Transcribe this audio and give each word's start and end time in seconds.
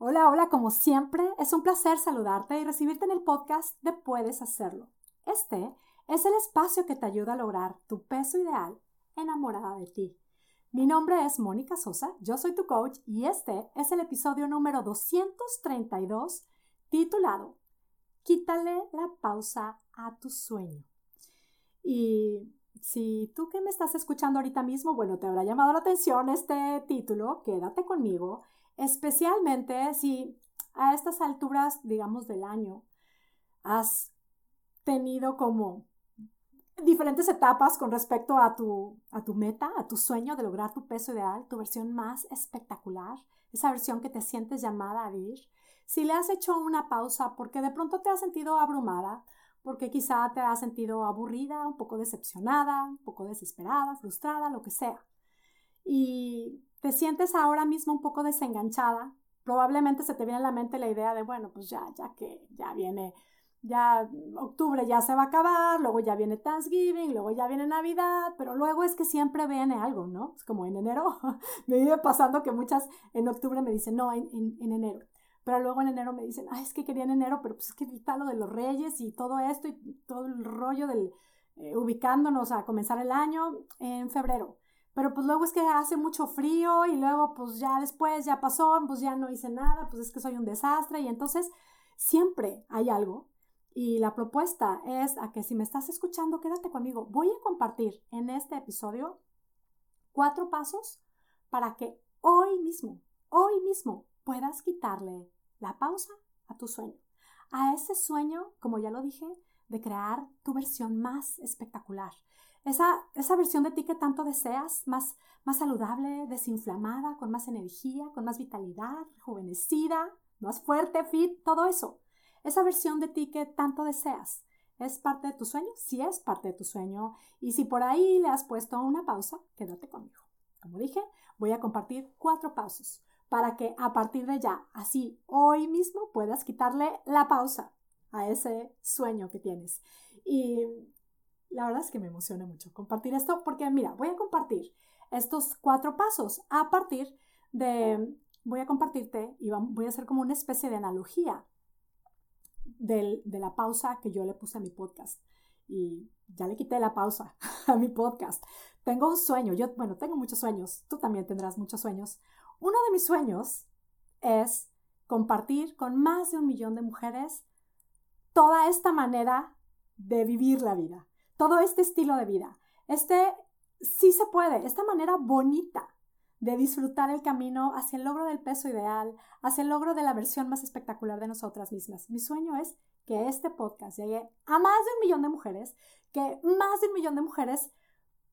Hola, 0.00 0.30
hola, 0.30 0.48
como 0.48 0.70
siempre, 0.70 1.28
es 1.40 1.52
un 1.52 1.64
placer 1.64 1.98
saludarte 1.98 2.60
y 2.60 2.64
recibirte 2.64 3.04
en 3.04 3.10
el 3.10 3.22
podcast 3.22 3.76
de 3.82 3.92
Puedes 3.92 4.42
Hacerlo. 4.42 4.86
Este 5.26 5.74
es 6.06 6.24
el 6.24 6.32
espacio 6.34 6.86
que 6.86 6.94
te 6.94 7.04
ayuda 7.04 7.32
a 7.32 7.36
lograr 7.36 7.74
tu 7.88 8.04
peso 8.04 8.38
ideal 8.38 8.78
enamorada 9.16 9.76
de 9.76 9.88
ti. 9.88 10.16
Mi 10.70 10.86
nombre 10.86 11.26
es 11.26 11.40
Mónica 11.40 11.76
Sosa, 11.76 12.14
yo 12.20 12.38
soy 12.38 12.54
tu 12.54 12.64
coach 12.64 13.00
y 13.06 13.24
este 13.24 13.68
es 13.74 13.90
el 13.90 13.98
episodio 13.98 14.46
número 14.46 14.84
232 14.84 16.44
titulado 16.90 17.56
Quítale 18.22 18.84
la 18.92 19.10
pausa 19.20 19.80
a 19.94 20.16
tu 20.20 20.30
sueño. 20.30 20.84
Y 21.82 22.48
si 22.80 23.32
tú 23.34 23.48
que 23.48 23.60
me 23.60 23.70
estás 23.70 23.96
escuchando 23.96 24.38
ahorita 24.38 24.62
mismo, 24.62 24.94
bueno, 24.94 25.18
te 25.18 25.26
habrá 25.26 25.42
llamado 25.42 25.72
la 25.72 25.80
atención 25.80 26.28
este 26.28 26.84
título, 26.86 27.42
quédate 27.42 27.84
conmigo 27.84 28.42
especialmente 28.78 29.92
si 29.94 30.38
a 30.74 30.94
estas 30.94 31.20
alturas, 31.20 31.80
digamos, 31.82 32.26
del 32.26 32.44
año, 32.44 32.84
has 33.64 34.12
tenido 34.84 35.36
como 35.36 35.84
diferentes 36.82 37.28
etapas 37.28 37.76
con 37.76 37.90
respecto 37.90 38.38
a 38.38 38.54
tu, 38.54 38.96
a 39.10 39.22
tu 39.24 39.34
meta, 39.34 39.70
a 39.76 39.86
tu 39.88 39.96
sueño 39.96 40.36
de 40.36 40.44
lograr 40.44 40.72
tu 40.72 40.86
peso 40.86 41.12
ideal, 41.12 41.46
tu 41.48 41.58
versión 41.58 41.92
más 41.92 42.26
espectacular, 42.30 43.18
esa 43.52 43.70
versión 43.70 44.00
que 44.00 44.10
te 44.10 44.22
sientes 44.22 44.62
llamada 44.62 45.04
a 45.04 45.10
vivir. 45.10 45.40
Si 45.86 46.04
le 46.04 46.12
has 46.12 46.30
hecho 46.30 46.56
una 46.56 46.88
pausa 46.88 47.34
porque 47.36 47.60
de 47.60 47.70
pronto 47.70 48.00
te 48.00 48.10
has 48.10 48.20
sentido 48.20 48.58
abrumada, 48.58 49.24
porque 49.62 49.90
quizá 49.90 50.30
te 50.32 50.40
has 50.40 50.60
sentido 50.60 51.04
aburrida, 51.04 51.66
un 51.66 51.76
poco 51.76 51.98
decepcionada, 51.98 52.84
un 52.84 52.98
poco 52.98 53.24
desesperada, 53.24 53.96
frustrada, 53.96 54.48
lo 54.50 54.62
que 54.62 54.70
sea. 54.70 55.04
Y 55.90 56.62
te 56.82 56.92
sientes 56.92 57.34
ahora 57.34 57.64
mismo 57.64 57.94
un 57.94 58.02
poco 58.02 58.22
desenganchada, 58.22 59.14
probablemente 59.42 60.02
se 60.02 60.14
te 60.14 60.26
viene 60.26 60.36
a 60.36 60.42
la 60.42 60.52
mente 60.52 60.78
la 60.78 60.90
idea 60.90 61.14
de, 61.14 61.22
bueno, 61.22 61.50
pues 61.50 61.70
ya, 61.70 61.82
ya 61.96 62.12
que 62.14 62.46
ya 62.50 62.74
viene, 62.74 63.14
ya 63.62 64.06
octubre 64.36 64.86
ya 64.86 65.00
se 65.00 65.14
va 65.14 65.22
a 65.22 65.26
acabar, 65.28 65.80
luego 65.80 66.00
ya 66.00 66.14
viene 66.14 66.36
Thanksgiving, 66.36 67.14
luego 67.14 67.30
ya 67.30 67.48
viene 67.48 67.66
Navidad, 67.66 68.34
pero 68.36 68.54
luego 68.54 68.84
es 68.84 68.94
que 68.94 69.06
siempre 69.06 69.46
viene 69.46 69.76
algo, 69.76 70.06
¿no? 70.06 70.34
Es 70.36 70.44
como 70.44 70.66
en 70.66 70.76
enero, 70.76 71.16
me 71.66 71.78
vive 71.78 71.96
pasando 71.96 72.42
que 72.42 72.52
muchas 72.52 72.86
en 73.14 73.26
octubre 73.26 73.62
me 73.62 73.70
dicen, 73.70 73.96
no, 73.96 74.12
en, 74.12 74.28
en, 74.60 74.72
enero. 74.72 75.06
Pero 75.44 75.60
luego 75.60 75.80
en 75.80 75.88
enero 75.88 76.12
me 76.12 76.24
dicen, 76.24 76.44
ay, 76.50 76.64
es 76.64 76.74
que 76.74 76.84
quería 76.84 77.04
en 77.04 77.12
enero, 77.12 77.40
pero 77.42 77.54
pues 77.54 77.68
es 77.68 77.74
que 77.74 77.84
está 77.84 78.18
lo 78.18 78.26
de 78.26 78.34
los 78.34 78.50
reyes 78.50 79.00
y 79.00 79.10
todo 79.12 79.38
esto 79.38 79.68
y 79.68 80.02
todo 80.06 80.26
el 80.26 80.44
rollo 80.44 80.86
del 80.86 81.14
eh, 81.56 81.74
ubicándonos 81.78 82.52
a 82.52 82.66
comenzar 82.66 82.98
el 82.98 83.10
año 83.10 83.56
en 83.78 84.10
febrero 84.10 84.58
pero 84.98 85.14
pues 85.14 85.28
luego 85.28 85.44
es 85.44 85.52
que 85.52 85.60
hace 85.60 85.96
mucho 85.96 86.26
frío 86.26 86.84
y 86.84 86.96
luego 86.96 87.32
pues 87.32 87.60
ya 87.60 87.78
después 87.78 88.24
ya 88.24 88.40
pasó, 88.40 88.82
pues 88.88 88.98
ya 88.98 89.14
no 89.14 89.30
hice 89.30 89.48
nada, 89.48 89.88
pues 89.88 90.02
es 90.02 90.10
que 90.10 90.18
soy 90.18 90.36
un 90.36 90.44
desastre 90.44 90.98
y 90.98 91.06
entonces 91.06 91.48
siempre 91.96 92.66
hay 92.68 92.90
algo 92.90 93.28
y 93.72 94.00
la 94.00 94.16
propuesta 94.16 94.82
es 94.84 95.16
a 95.18 95.30
que 95.30 95.44
si 95.44 95.54
me 95.54 95.62
estás 95.62 95.88
escuchando, 95.88 96.40
quédate 96.40 96.68
conmigo. 96.68 97.06
Voy 97.06 97.28
a 97.28 97.42
compartir 97.44 98.02
en 98.10 98.28
este 98.28 98.56
episodio 98.56 99.20
cuatro 100.10 100.50
pasos 100.50 101.00
para 101.48 101.76
que 101.76 101.96
hoy 102.20 102.58
mismo, 102.58 103.00
hoy 103.28 103.60
mismo 103.60 104.04
puedas 104.24 104.62
quitarle 104.62 105.30
la 105.60 105.78
pausa 105.78 106.12
a 106.48 106.58
tu 106.58 106.66
sueño. 106.66 106.98
A 107.52 107.72
ese 107.72 107.94
sueño, 107.94 108.50
como 108.58 108.80
ya 108.80 108.90
lo 108.90 109.00
dije, 109.02 109.26
de 109.68 109.80
crear 109.80 110.26
tu 110.42 110.54
versión 110.54 111.00
más 111.00 111.38
espectacular, 111.38 112.10
esa, 112.68 113.04
esa 113.14 113.36
versión 113.36 113.62
de 113.62 113.70
ti 113.70 113.84
que 113.84 113.94
tanto 113.94 114.24
deseas, 114.24 114.86
más, 114.86 115.16
más 115.44 115.58
saludable, 115.58 116.26
desinflamada, 116.26 117.16
con 117.18 117.30
más 117.30 117.48
energía, 117.48 118.06
con 118.14 118.24
más 118.24 118.38
vitalidad, 118.38 119.06
rejuvenecida, 119.16 120.14
más 120.40 120.60
fuerte, 120.60 121.04
fit, 121.04 121.42
todo 121.44 121.66
eso. 121.66 122.00
Esa 122.44 122.62
versión 122.62 123.00
de 123.00 123.08
ti 123.08 123.30
que 123.30 123.46
tanto 123.46 123.84
deseas. 123.84 124.44
¿Es 124.78 124.98
parte 124.98 125.26
de 125.28 125.32
tu 125.32 125.44
sueño? 125.44 125.68
Sí 125.76 126.00
es 126.00 126.20
parte 126.20 126.48
de 126.48 126.54
tu 126.54 126.64
sueño. 126.64 127.16
Y 127.40 127.52
si 127.52 127.64
por 127.64 127.82
ahí 127.82 128.20
le 128.20 128.28
has 128.28 128.44
puesto 128.44 128.80
una 128.80 129.04
pausa, 129.04 129.38
quédate 129.56 129.88
conmigo. 129.88 130.22
Como 130.60 130.78
dije, 130.78 131.00
voy 131.36 131.52
a 131.52 131.60
compartir 131.60 132.14
cuatro 132.18 132.54
pausas 132.54 133.02
para 133.28 133.56
que 133.56 133.74
a 133.78 133.92
partir 133.92 134.26
de 134.26 134.40
ya, 134.40 134.66
así 134.72 135.20
hoy 135.26 135.68
mismo, 135.68 136.10
puedas 136.12 136.44
quitarle 136.44 137.00
la 137.04 137.28
pausa 137.28 137.72
a 138.12 138.28
ese 138.28 138.74
sueño 138.80 139.30
que 139.30 139.38
tienes. 139.38 139.82
Y 140.24 140.64
la 141.50 141.66
verdad 141.66 141.82
es 141.82 141.90
que 141.90 141.98
me 141.98 142.08
emociona 142.08 142.46
mucho 142.46 142.72
compartir 142.72 143.14
esto 143.14 143.42
porque, 143.44 143.68
mira, 143.70 143.92
voy 143.92 144.08
a 144.08 144.16
compartir 144.16 144.72
estos 145.10 145.54
cuatro 145.60 145.96
pasos 145.96 146.42
a 146.50 146.70
partir 146.70 147.18
de, 147.52 148.14
voy 148.44 148.60
a 148.60 148.66
compartirte 148.66 149.34
y 149.38 149.50
voy 149.50 149.86
a 149.86 149.88
hacer 149.88 150.06
como 150.06 150.20
una 150.20 150.34
especie 150.34 150.68
de 150.70 150.76
analogía 150.76 151.44
de 152.78 153.22
la 153.24 153.54
pausa 153.54 153.98
que 154.02 154.10
yo 154.10 154.24
le 154.24 154.34
puse 154.34 154.58
a 154.58 154.60
mi 154.60 154.70
podcast. 154.70 155.20
Y 155.68 156.10
ya 156.34 156.46
le 156.46 156.56
quité 156.56 156.78
la 156.80 156.94
pausa 156.94 157.34
a 157.66 157.76
mi 157.76 157.88
podcast. 157.88 158.42
Tengo 158.84 159.08
un 159.08 159.16
sueño, 159.16 159.52
yo, 159.54 159.74
bueno, 159.76 159.96
tengo 159.96 160.16
muchos 160.16 160.38
sueños, 160.38 160.84
tú 160.88 160.98
también 160.98 161.26
tendrás 161.26 161.58
muchos 161.58 161.80
sueños. 161.80 162.18
Uno 162.60 162.76
de 162.86 162.92
mis 162.92 163.04
sueños 163.04 163.66
es 164.20 164.68
compartir 165.06 165.76
con 165.76 165.96
más 165.96 166.30
de 166.30 166.38
un 166.38 166.46
millón 166.46 166.74
de 166.74 166.82
mujeres 166.82 167.44
toda 168.32 168.68
esta 168.68 168.92
manera 168.92 169.54
de 169.96 170.24
vivir 170.24 170.62
la 170.62 170.74
vida 170.74 171.06
todo 171.38 171.60
este 171.60 171.80
estilo 171.80 172.16
de 172.16 172.26
vida. 172.26 172.58
Este 172.88 173.34
sí 173.80 174.12
se 174.12 174.26
puede, 174.26 174.66
esta 174.66 174.84
manera 174.84 175.16
bonita 175.18 175.88
de 176.40 176.56
disfrutar 176.56 177.10
el 177.10 177.22
camino 177.22 177.72
hacia 177.74 177.96
el 177.96 178.04
logro 178.04 178.24
del 178.24 178.40
peso 178.40 178.68
ideal, 178.68 179.14
hacia 179.40 179.62
el 179.62 179.68
logro 179.68 179.94
de 179.94 180.02
la 180.02 180.12
versión 180.12 180.48
más 180.48 180.62
espectacular 180.62 181.18
de 181.20 181.28
nosotras 181.28 181.72
mismas. 181.72 182.10
Mi 182.10 182.20
sueño 182.20 182.56
es 182.56 182.76
que 183.06 183.28
este 183.28 183.50
podcast 183.50 183.96
llegue 183.96 184.28
a 184.46 184.58
más 184.58 184.84
de 184.84 184.92
un 184.94 185.00
millón 185.00 185.22
de 185.22 185.28
mujeres, 185.30 185.74
que 186.12 186.20
más 186.20 186.80
de 186.80 186.88
un 186.88 186.92
millón 186.92 187.14
de 187.14 187.22
mujeres 187.22 187.70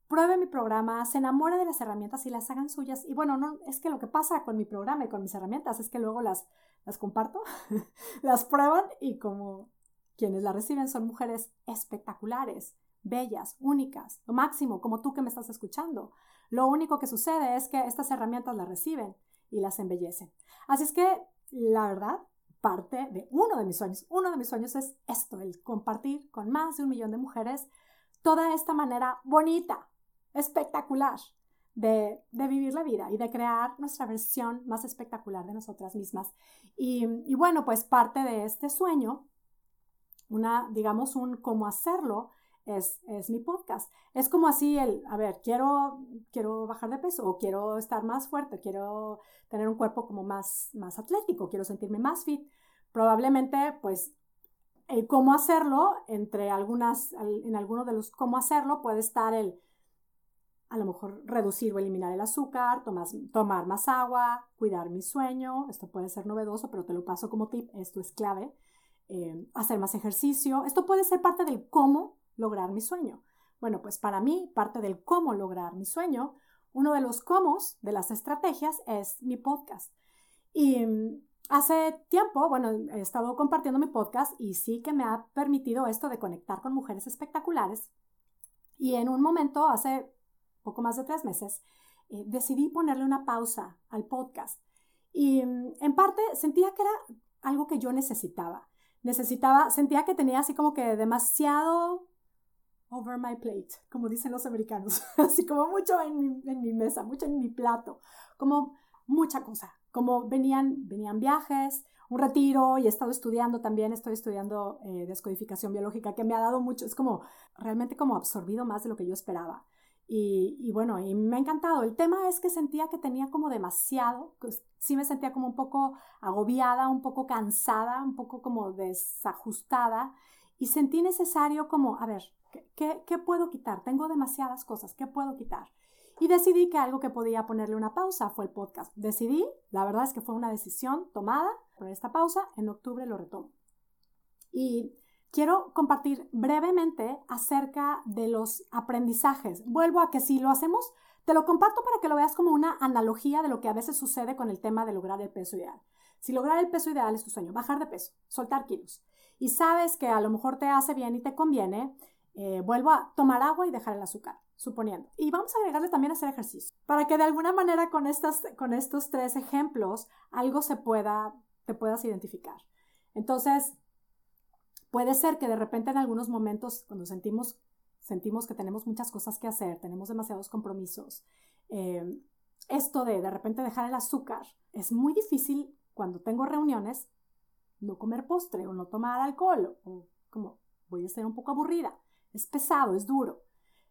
prueben 0.07 0.39
mi 0.39 0.45
programa, 0.47 1.03
se 1.05 1.19
enamoren 1.19 1.59
de 1.59 1.65
las 1.65 1.81
herramientas 1.81 2.25
y 2.25 2.29
las 2.29 2.49
hagan 2.49 2.69
suyas. 2.69 3.05
Y 3.05 3.13
bueno, 3.13 3.37
no, 3.37 3.59
es 3.67 3.79
que 3.79 3.89
lo 3.89 3.99
que 3.99 4.07
pasa 4.07 4.43
con 4.43 4.57
mi 4.57 4.65
programa 4.65 5.05
y 5.05 5.09
con 5.09 5.21
mis 5.21 5.33
herramientas 5.33 5.79
es 5.79 5.89
que 5.89 5.99
luego 5.99 6.21
las, 6.21 6.45
las 6.85 6.97
comparto, 6.97 7.43
las 8.21 8.45
prueban 8.45 8.85
y 8.99 9.17
como 9.17 9.69
quienes 10.17 10.43
las 10.43 10.55
reciben 10.55 10.87
son 10.87 11.07
mujeres 11.07 11.51
espectaculares, 11.65 12.75
bellas, 13.05 13.55
únicas, 13.59 14.19
lo 14.25 14.33
máximo, 14.33 14.81
como 14.81 15.01
tú 15.01 15.13
que 15.13 15.21
me 15.21 15.29
estás 15.29 15.49
escuchando. 15.49 16.11
Lo 16.49 16.67
único 16.67 16.99
que 16.99 17.07
sucede 17.07 17.55
es 17.55 17.69
que 17.69 17.79
estas 17.85 18.11
herramientas 18.11 18.55
las 18.57 18.67
reciben 18.67 19.15
y 19.49 19.61
las 19.61 19.79
embellecen. 19.79 20.31
Así 20.67 20.83
es 20.83 20.91
que, 20.91 21.07
la 21.51 21.87
verdad, 21.87 22.19
parte 22.59 23.07
de 23.11 23.27
uno 23.31 23.57
de 23.57 23.65
mis 23.65 23.77
sueños, 23.77 24.05
uno 24.09 24.31
de 24.31 24.37
mis 24.37 24.49
sueños 24.49 24.75
es 24.75 24.95
esto, 25.07 25.39
el 25.39 25.61
compartir 25.61 26.29
con 26.31 26.49
más 26.49 26.77
de 26.77 26.83
un 26.83 26.89
millón 26.89 27.11
de 27.11 27.17
mujeres 27.17 27.67
toda 28.23 28.53
esta 28.53 28.73
manera 28.73 29.19
bonita, 29.23 29.87
espectacular 30.33 31.19
de, 31.75 32.23
vivir 32.31 32.73
la 32.73 32.81
vida 32.81 33.11
y 33.11 33.17
de 33.17 33.29
crear 33.29 33.79
nuestra 33.79 34.07
versión 34.07 34.63
más 34.65 34.83
espectacular 34.83 35.45
de 35.45 35.53
nosotras 35.53 35.93
mismas. 35.93 36.33
Y, 36.75 37.05
y 37.25 37.35
bueno, 37.35 37.65
pues 37.65 37.83
parte 37.83 38.21
de 38.21 38.45
este 38.45 38.69
sueño, 38.69 39.27
una, 40.29 40.67
digamos, 40.71 41.15
un 41.15 41.37
cómo 41.37 41.67
hacerlo, 41.67 42.31
es, 42.65 43.29
mi 43.29 43.39
podcast. 43.39 43.91
Es 44.13 44.29
como 44.29 44.47
así 44.47 44.77
el, 44.77 45.03
a 45.09 45.17
ver, 45.17 45.39
quiero, 45.43 45.99
quiero 46.31 46.67
bajar 46.67 46.89
de 46.89 46.97
peso 46.97 47.27
o 47.27 47.37
quiero 47.37 47.77
estar 47.77 48.03
más 48.03 48.27
fuerte, 48.27 48.59
quiero 48.59 49.19
tener 49.49 49.67
un 49.67 49.75
cuerpo 49.75 50.07
como 50.07 50.23
más, 50.23 50.69
más 50.73 50.99
atlético, 50.99 51.49
quiero 51.49 51.65
sentirme 51.65 51.99
más 51.99 52.25
fit. 52.25 52.49
Probablemente, 52.91 53.77
pues, 53.81 54.13
el 54.87 55.07
cómo 55.07 55.33
hacerlo, 55.33 55.93
entre 56.07 56.49
algunas, 56.49 57.13
en 57.13 57.55
alguno 57.55 57.85
de 57.85 57.93
los 57.93 58.11
cómo 58.11 58.37
hacerlo 58.37 58.81
puede 58.81 58.99
estar 58.99 59.33
el, 59.33 59.59
a 60.69 60.77
lo 60.77 60.85
mejor 60.85 61.21
reducir 61.25 61.73
o 61.73 61.79
eliminar 61.79 62.11
el 62.13 62.21
azúcar, 62.21 62.83
tomar, 62.83 63.07
tomar 63.31 63.65
más 63.65 63.87
agua, 63.87 64.47
cuidar 64.57 64.89
mi 64.89 65.01
sueño, 65.01 65.67
esto 65.69 65.87
puede 65.87 66.09
ser 66.09 66.25
novedoso, 66.25 66.69
pero 66.69 66.85
te 66.85 66.93
lo 66.93 67.03
paso 67.03 67.29
como 67.29 67.47
tip, 67.49 67.69
esto 67.75 67.99
es 67.99 68.11
clave, 68.11 68.51
eh, 69.07 69.47
hacer 69.53 69.79
más 69.79 69.95
ejercicio, 69.95 70.63
esto 70.65 70.85
puede 70.85 71.03
ser 71.03 71.21
parte 71.21 71.45
del 71.45 71.67
cómo 71.69 72.17
lograr 72.37 72.71
mi 72.71 72.81
sueño? 72.81 73.23
Bueno, 73.59 73.81
pues 73.81 73.97
para 73.97 74.21
mí, 74.21 74.51
parte 74.53 74.81
del 74.81 75.03
cómo 75.03 75.33
lograr 75.33 75.75
mi 75.75 75.85
sueño, 75.85 76.35
uno 76.73 76.93
de 76.93 77.01
los 77.01 77.21
cómo 77.21 77.57
de 77.81 77.91
las 77.91 78.11
estrategias 78.11 78.81
es 78.85 79.21
mi 79.21 79.37
podcast. 79.37 79.93
Y 80.53 80.85
mm, 80.85 81.21
hace 81.49 81.95
tiempo, 82.09 82.49
bueno, 82.49 82.71
he 82.71 83.01
estado 83.01 83.35
compartiendo 83.35 83.79
mi 83.79 83.87
podcast 83.87 84.33
y 84.39 84.55
sí 84.55 84.81
que 84.81 84.93
me 84.93 85.03
ha 85.03 85.25
permitido 85.33 85.87
esto 85.87 86.09
de 86.09 86.19
conectar 86.19 86.61
con 86.61 86.73
mujeres 86.73 87.07
espectaculares. 87.07 87.89
Y 88.77 88.95
en 88.95 89.09
un 89.09 89.21
momento, 89.21 89.67
hace 89.67 90.11
poco 90.63 90.81
más 90.81 90.97
de 90.97 91.05
tres 91.05 91.23
meses, 91.23 91.63
eh, 92.09 92.23
decidí 92.27 92.69
ponerle 92.69 93.05
una 93.05 93.25
pausa 93.25 93.77
al 93.89 94.05
podcast. 94.05 94.59
Y 95.13 95.45
mm, 95.45 95.75
en 95.79 95.95
parte 95.95 96.21
sentía 96.33 96.73
que 96.75 96.81
era 96.81 96.91
algo 97.41 97.67
que 97.67 97.79
yo 97.79 97.93
necesitaba. 97.93 98.67
Necesitaba, 99.01 99.69
sentía 99.69 100.03
que 100.03 100.15
tenía 100.15 100.39
así 100.39 100.53
como 100.53 100.73
que 100.73 100.97
demasiado 100.97 102.07
over 102.89 103.17
my 103.17 103.35
plate, 103.35 103.69
como 103.89 104.09
dicen 104.09 104.31
los 104.31 104.45
americanos, 104.45 105.03
así 105.17 105.45
como 105.45 105.67
mucho 105.69 105.99
en 106.01 106.17
mi, 106.17 106.41
en 106.45 106.61
mi 106.61 106.73
mesa, 106.73 107.03
mucho 107.03 107.25
en 107.25 107.37
mi 107.37 107.49
plato, 107.49 108.01
como 108.37 108.77
mucha 109.07 109.43
cosa, 109.43 109.73
como 109.91 110.27
venían, 110.27 110.87
viajes, 111.19 111.85
un 112.09 112.19
retiro 112.19 112.77
y 112.77 112.85
he 112.85 112.89
estado 112.89 113.11
estudiando 113.11 113.61
también, 113.61 113.93
estoy 113.93 114.13
estudiando 114.13 114.79
eh, 114.85 115.05
descodificación 115.07 115.73
biológica 115.73 116.13
que 116.13 116.23
me 116.23 116.35
ha 116.35 116.39
dado 116.39 116.59
mucho, 116.59 116.85
es 116.85 116.95
como 116.95 117.21
realmente 117.57 117.95
como 117.95 118.15
absorbido 118.15 118.65
más 118.65 118.83
de 118.83 118.89
lo 118.89 118.95
que 118.95 119.05
yo 119.05 119.13
esperaba. 119.13 119.65
Y, 120.07 120.55
y, 120.59 120.71
bueno, 120.71 120.99
y 120.99 121.15
me 121.15 121.35
ha 121.35 121.39
encantado. 121.39 121.81
El 121.81 121.95
tema 121.95 122.29
es 122.29 122.39
que 122.39 122.51
sentía 122.51 122.89
que 122.89 122.99
tenía 122.99 123.31
como 123.31 123.49
demasiado, 123.49 124.35
pues, 124.39 124.63
sí 124.77 124.95
me 124.95 125.03
sentía 125.03 125.33
como 125.33 125.47
un 125.47 125.55
poco 125.55 125.97
agobiada, 126.21 126.89
un 126.89 127.01
poco 127.01 127.25
cansada, 127.25 128.03
un 128.03 128.15
poco 128.15 128.43
como 128.43 128.71
desajustada 128.73 130.13
y 130.57 130.67
sentí 130.67 131.01
necesario 131.01 131.67
como, 131.67 131.97
a 131.99 132.05
ver, 132.05 132.23
¿qué, 132.75 133.17
puedo 133.17 133.49
quitar? 133.49 133.83
Tengo 133.83 134.07
demasiadas 134.07 134.65
cosas, 134.65 134.93
¿qué 134.93 135.07
puedo 135.07 135.35
quitar? 135.37 135.67
Y 136.19 136.27
decidí 136.27 136.69
que 136.69 136.77
algo 136.77 136.99
que 136.99 137.09
podía 137.09 137.45
ponerle 137.45 137.75
una 137.75 137.93
pausa 137.93 138.29
fue 138.29 138.45
el 138.45 138.51
podcast. 138.51 138.91
Decidí, 138.95 139.45
la 139.71 139.85
verdad 139.85 140.03
es 140.03 140.13
que 140.13 140.21
fue 140.21 140.35
una 140.35 140.49
decisión 140.49 141.09
tomada, 141.13 141.49
por 141.75 141.87
esta 141.87 142.11
pausa, 142.11 142.49
en 142.55 142.69
octubre 142.69 143.05
lo 143.05 143.17
retomo. 143.17 143.51
Y 144.51 144.93
quiero 145.31 145.73
compartir 145.73 146.29
brevemente 146.31 147.19
acerca 147.27 148.01
de 148.05 148.29
los 148.29 148.63
aprendizajes. 148.71 149.65
Vuelvo 149.65 149.99
a 149.99 150.09
que 150.09 150.21
si 150.21 150.39
lo 150.39 150.49
hacemos, 150.49 150.93
te 151.25 151.33
lo 151.33 151.43
comparto 151.45 151.83
para 151.83 151.99
que 152.01 152.07
lo 152.07 152.15
veas 152.15 152.35
como 152.35 152.51
una 152.51 152.77
analogía 152.79 153.41
de 153.41 153.49
lo 153.49 153.59
que 153.59 153.67
a 153.67 153.73
veces 153.73 153.97
sucede 153.97 154.35
con 154.35 154.49
el 154.49 154.61
tema 154.61 154.85
de 154.85 154.93
lograr 154.93 155.21
el 155.21 155.29
peso 155.29 155.57
ideal. 155.57 155.81
Si 156.21 156.31
lograr 156.31 156.59
el 156.59 156.69
peso 156.69 156.89
ideal 156.89 157.13
es 157.13 157.23
tu 157.23 157.29
sueño, 157.29 157.51
bajar 157.51 157.79
de 157.79 157.87
peso, 157.87 158.13
soltar 158.27 158.65
kilos, 158.65 159.03
y 159.37 159.49
sabes 159.49 159.97
que 159.97 160.07
a 160.07 160.21
lo 160.21 160.29
mejor 160.29 160.57
te 160.57 160.67
hace 160.67 160.93
bien 160.93 161.15
y 161.15 161.21
te 161.21 161.35
conviene, 161.35 161.95
eh, 162.35 162.61
vuelvo 162.61 162.91
a 162.91 163.13
tomar 163.15 163.41
agua 163.41 163.67
y 163.67 163.71
dejar 163.71 163.95
el 163.95 164.03
azúcar, 164.03 164.39
suponiendo. 164.55 165.09
Y 165.17 165.31
vamos 165.31 165.55
a 165.55 165.59
agregarle 165.59 165.89
también 165.89 166.11
hacer 166.11 166.29
ejercicio, 166.29 166.75
para 166.85 167.07
que 167.07 167.17
de 167.17 167.23
alguna 167.23 167.53
manera 167.53 167.89
con, 167.89 168.07
estas, 168.07 168.43
con 168.57 168.73
estos 168.73 169.09
tres 169.09 169.35
ejemplos 169.35 170.07
algo 170.31 170.61
se 170.61 170.75
pueda, 170.75 171.33
te 171.65 171.73
puedas 171.73 172.03
identificar. 172.05 172.57
Entonces, 173.13 173.73
Puede 174.95 175.13
ser 175.13 175.37
que 175.37 175.49
de 175.49 175.57
repente 175.57 175.91
en 175.91 175.97
algunos 175.97 176.29
momentos, 176.29 176.85
cuando 176.87 177.05
sentimos, 177.05 177.59
sentimos 177.99 178.47
que 178.47 178.55
tenemos 178.55 178.87
muchas 178.87 179.11
cosas 179.11 179.37
que 179.39 179.45
hacer, 179.45 179.77
tenemos 179.81 180.07
demasiados 180.07 180.47
compromisos, 180.47 181.25
eh, 181.67 182.17
esto 182.69 183.03
de 183.03 183.21
de 183.21 183.29
repente 183.29 183.61
dejar 183.61 183.89
el 183.89 183.93
azúcar, 183.93 184.47
es 184.71 184.93
muy 184.93 185.13
difícil 185.13 185.75
cuando 185.93 186.21
tengo 186.21 186.45
reuniones 186.45 187.09
no 187.81 187.97
comer 187.97 188.25
postre 188.25 188.67
o 188.67 188.73
no 188.73 188.87
tomar 188.87 189.19
alcohol 189.19 189.77
o 189.83 190.07
como 190.29 190.59
voy 190.87 191.05
a 191.05 191.09
ser 191.09 191.25
un 191.25 191.35
poco 191.35 191.51
aburrida. 191.51 191.93
Es 192.35 192.45
pesado, 192.47 192.95
es 192.95 193.05
duro 193.05 193.45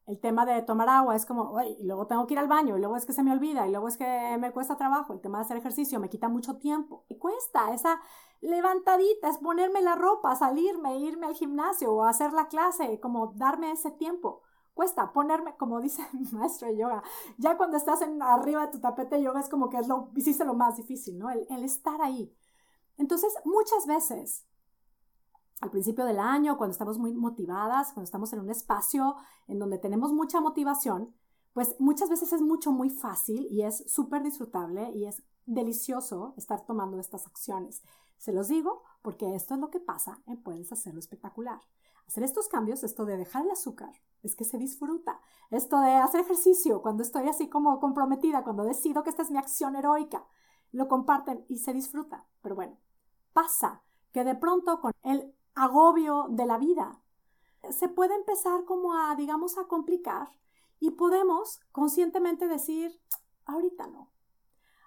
el 0.06 0.20
tema 0.20 0.44
de 0.44 0.61
tomar 0.62 0.88
agua 0.88 1.17
es 1.17 1.25
como, 1.25 1.58
y 1.62 1.82
luego 1.82 2.06
tengo 2.06 2.26
que 2.26 2.35
ir 2.35 2.38
al 2.38 2.49
baño, 2.49 2.76
y 2.76 2.81
luego 2.81 2.96
es 2.96 3.06
que 3.06 3.14
se 3.14 3.23
me 3.23 3.32
olvida, 3.32 3.67
y 3.67 3.70
luego 3.70 3.88
es 3.88 3.96
que 3.96 4.37
me 4.38 4.52
cuesta 4.52 4.76
trabajo, 4.76 5.14
el 5.14 5.20
tema 5.20 5.38
de 5.38 5.44
hacer 5.44 5.56
ejercicio 5.56 5.99
me 5.99 6.11
quita 6.11 6.29
mucho 6.29 6.56
tiempo. 6.56 7.05
Y 7.08 7.17
cuesta 7.17 7.73
esa 7.73 8.00
levantadita, 8.41 9.31
es 9.31 9.38
ponerme 9.38 9.81
la 9.81 9.94
ropa, 9.94 10.37
salirme, 10.37 10.99
irme 10.99 11.26
al 11.26 11.35
gimnasio 11.35 11.93
o 11.93 12.05
hacer 12.05 12.32
la 12.35 12.49
clase, 12.49 13.00
como 13.00 13.29
darme 13.37 13.73
ese 13.73 13.91
tiempo. 13.93 14.43
Cuesta 14.75 15.12
ponerme, 15.12 15.56
como 15.56 15.81
dice 15.81 16.02
mi 16.12 16.25
maestro 16.32 16.69
de 16.69 16.76
yoga, 16.76 17.02
ya 17.38 17.56
cuando 17.56 17.79
estás 17.79 18.02
en, 18.02 18.20
arriba 18.20 18.67
de 18.67 18.73
tu 18.73 18.81
tapete 18.81 19.17
de 19.17 19.23
yoga 19.23 19.41
es 19.41 19.49
como 19.49 19.70
que 19.70 19.79
es 19.79 19.88
lo, 19.88 20.11
hiciste 20.17 20.44
lo 20.44 20.55
más 20.55 20.76
difícil, 20.76 21.19
¿no? 21.19 21.31
el 21.31 21.64
estar 21.64 22.02
ahí. 22.02 22.31
Entonces, 22.99 23.35
muchas 23.44 23.87
veces 23.87 24.44
al 25.64 25.70
principio 25.70 26.05
del 26.05 26.19
año, 26.19 26.58
cuando 26.58 26.72
estamos 26.72 26.99
muy 26.99 27.14
motivadas, 27.14 27.94
cuando 27.94 28.05
estamos 28.05 28.31
en 28.34 28.40
un 28.40 28.50
espacio 28.50 29.16
en 29.49 29.58
donde 29.58 29.78
tenemos 29.78 30.12
mucha 30.12 30.38
motivación, 30.43 31.14
pues 31.55 31.75
muchas 31.78 32.11
veces 32.11 32.34
es 32.34 32.43
mucho, 32.43 32.70
muy 32.70 32.90
fácil 32.90 33.46
y 33.50 33.62
es 33.62 33.82
súper 33.90 34.22
disfrutable 34.22 34.90
y 34.90 35.06
es 35.06 35.22
delicioso 35.46 36.34
estar 36.37 36.66
tomando 36.66 36.99
estas 36.99 37.26
acciones. 37.26 37.82
Se 38.19 38.34
los 38.34 38.49
digo 38.49 38.82
porque 39.00 39.34
esto 39.34 39.55
es 39.55 39.61
lo 39.61 39.70
que 39.70 39.81
pasa 39.81 40.20
en 40.26 40.43
Puedes 40.43 40.70
Hacerlo 40.70 41.00
Espectacular. 41.00 41.61
Hacer 42.06 42.25
estos 42.25 42.49
cambios, 42.49 42.84
esto 42.84 43.06
de 43.06 43.17
dejar 43.17 43.46
el 43.46 43.50
azúcar, 43.50 43.94
es 44.22 44.37
que 44.37 44.44
se 44.44 44.58
disfruta. 44.58 45.19
Esto 45.50 45.81
de 45.81 45.94
hacer 45.94 46.20
ejercicio, 46.20 46.82
cuando 46.82 47.02
estoy 47.02 47.26
así 47.26 47.49
como 47.49 47.81
comprometida, 47.81 48.44
cuando 48.44 48.64
decido 48.64 49.02
que 49.02 49.08
esta 49.08 49.22
es 49.22 49.31
mi 49.31 49.38
acción 49.38 49.76
heroica, 49.76 50.26
lo 50.72 50.88
comparten 50.88 51.46
y 51.49 51.60
se 51.60 51.72
disfruta. 51.72 52.26
Pero 52.43 52.55
bueno, 52.55 52.76
pasa 53.32 53.82
que 54.14 54.22
de 54.22 54.37
pronto 54.37 54.81
con 54.81 54.93
el 55.02 55.33
agobio 55.54 56.26
de 56.30 56.46
la 56.46 56.58
vida. 56.58 57.00
Se 57.70 57.88
puede 57.88 58.14
empezar 58.14 58.64
como 58.64 58.94
a, 58.94 59.14
digamos, 59.16 59.56
a 59.58 59.64
complicar 59.64 60.28
y 60.80 60.90
podemos 60.90 61.60
conscientemente 61.72 62.46
decir, 62.48 63.00
ahorita 63.46 63.86
no. 63.86 64.10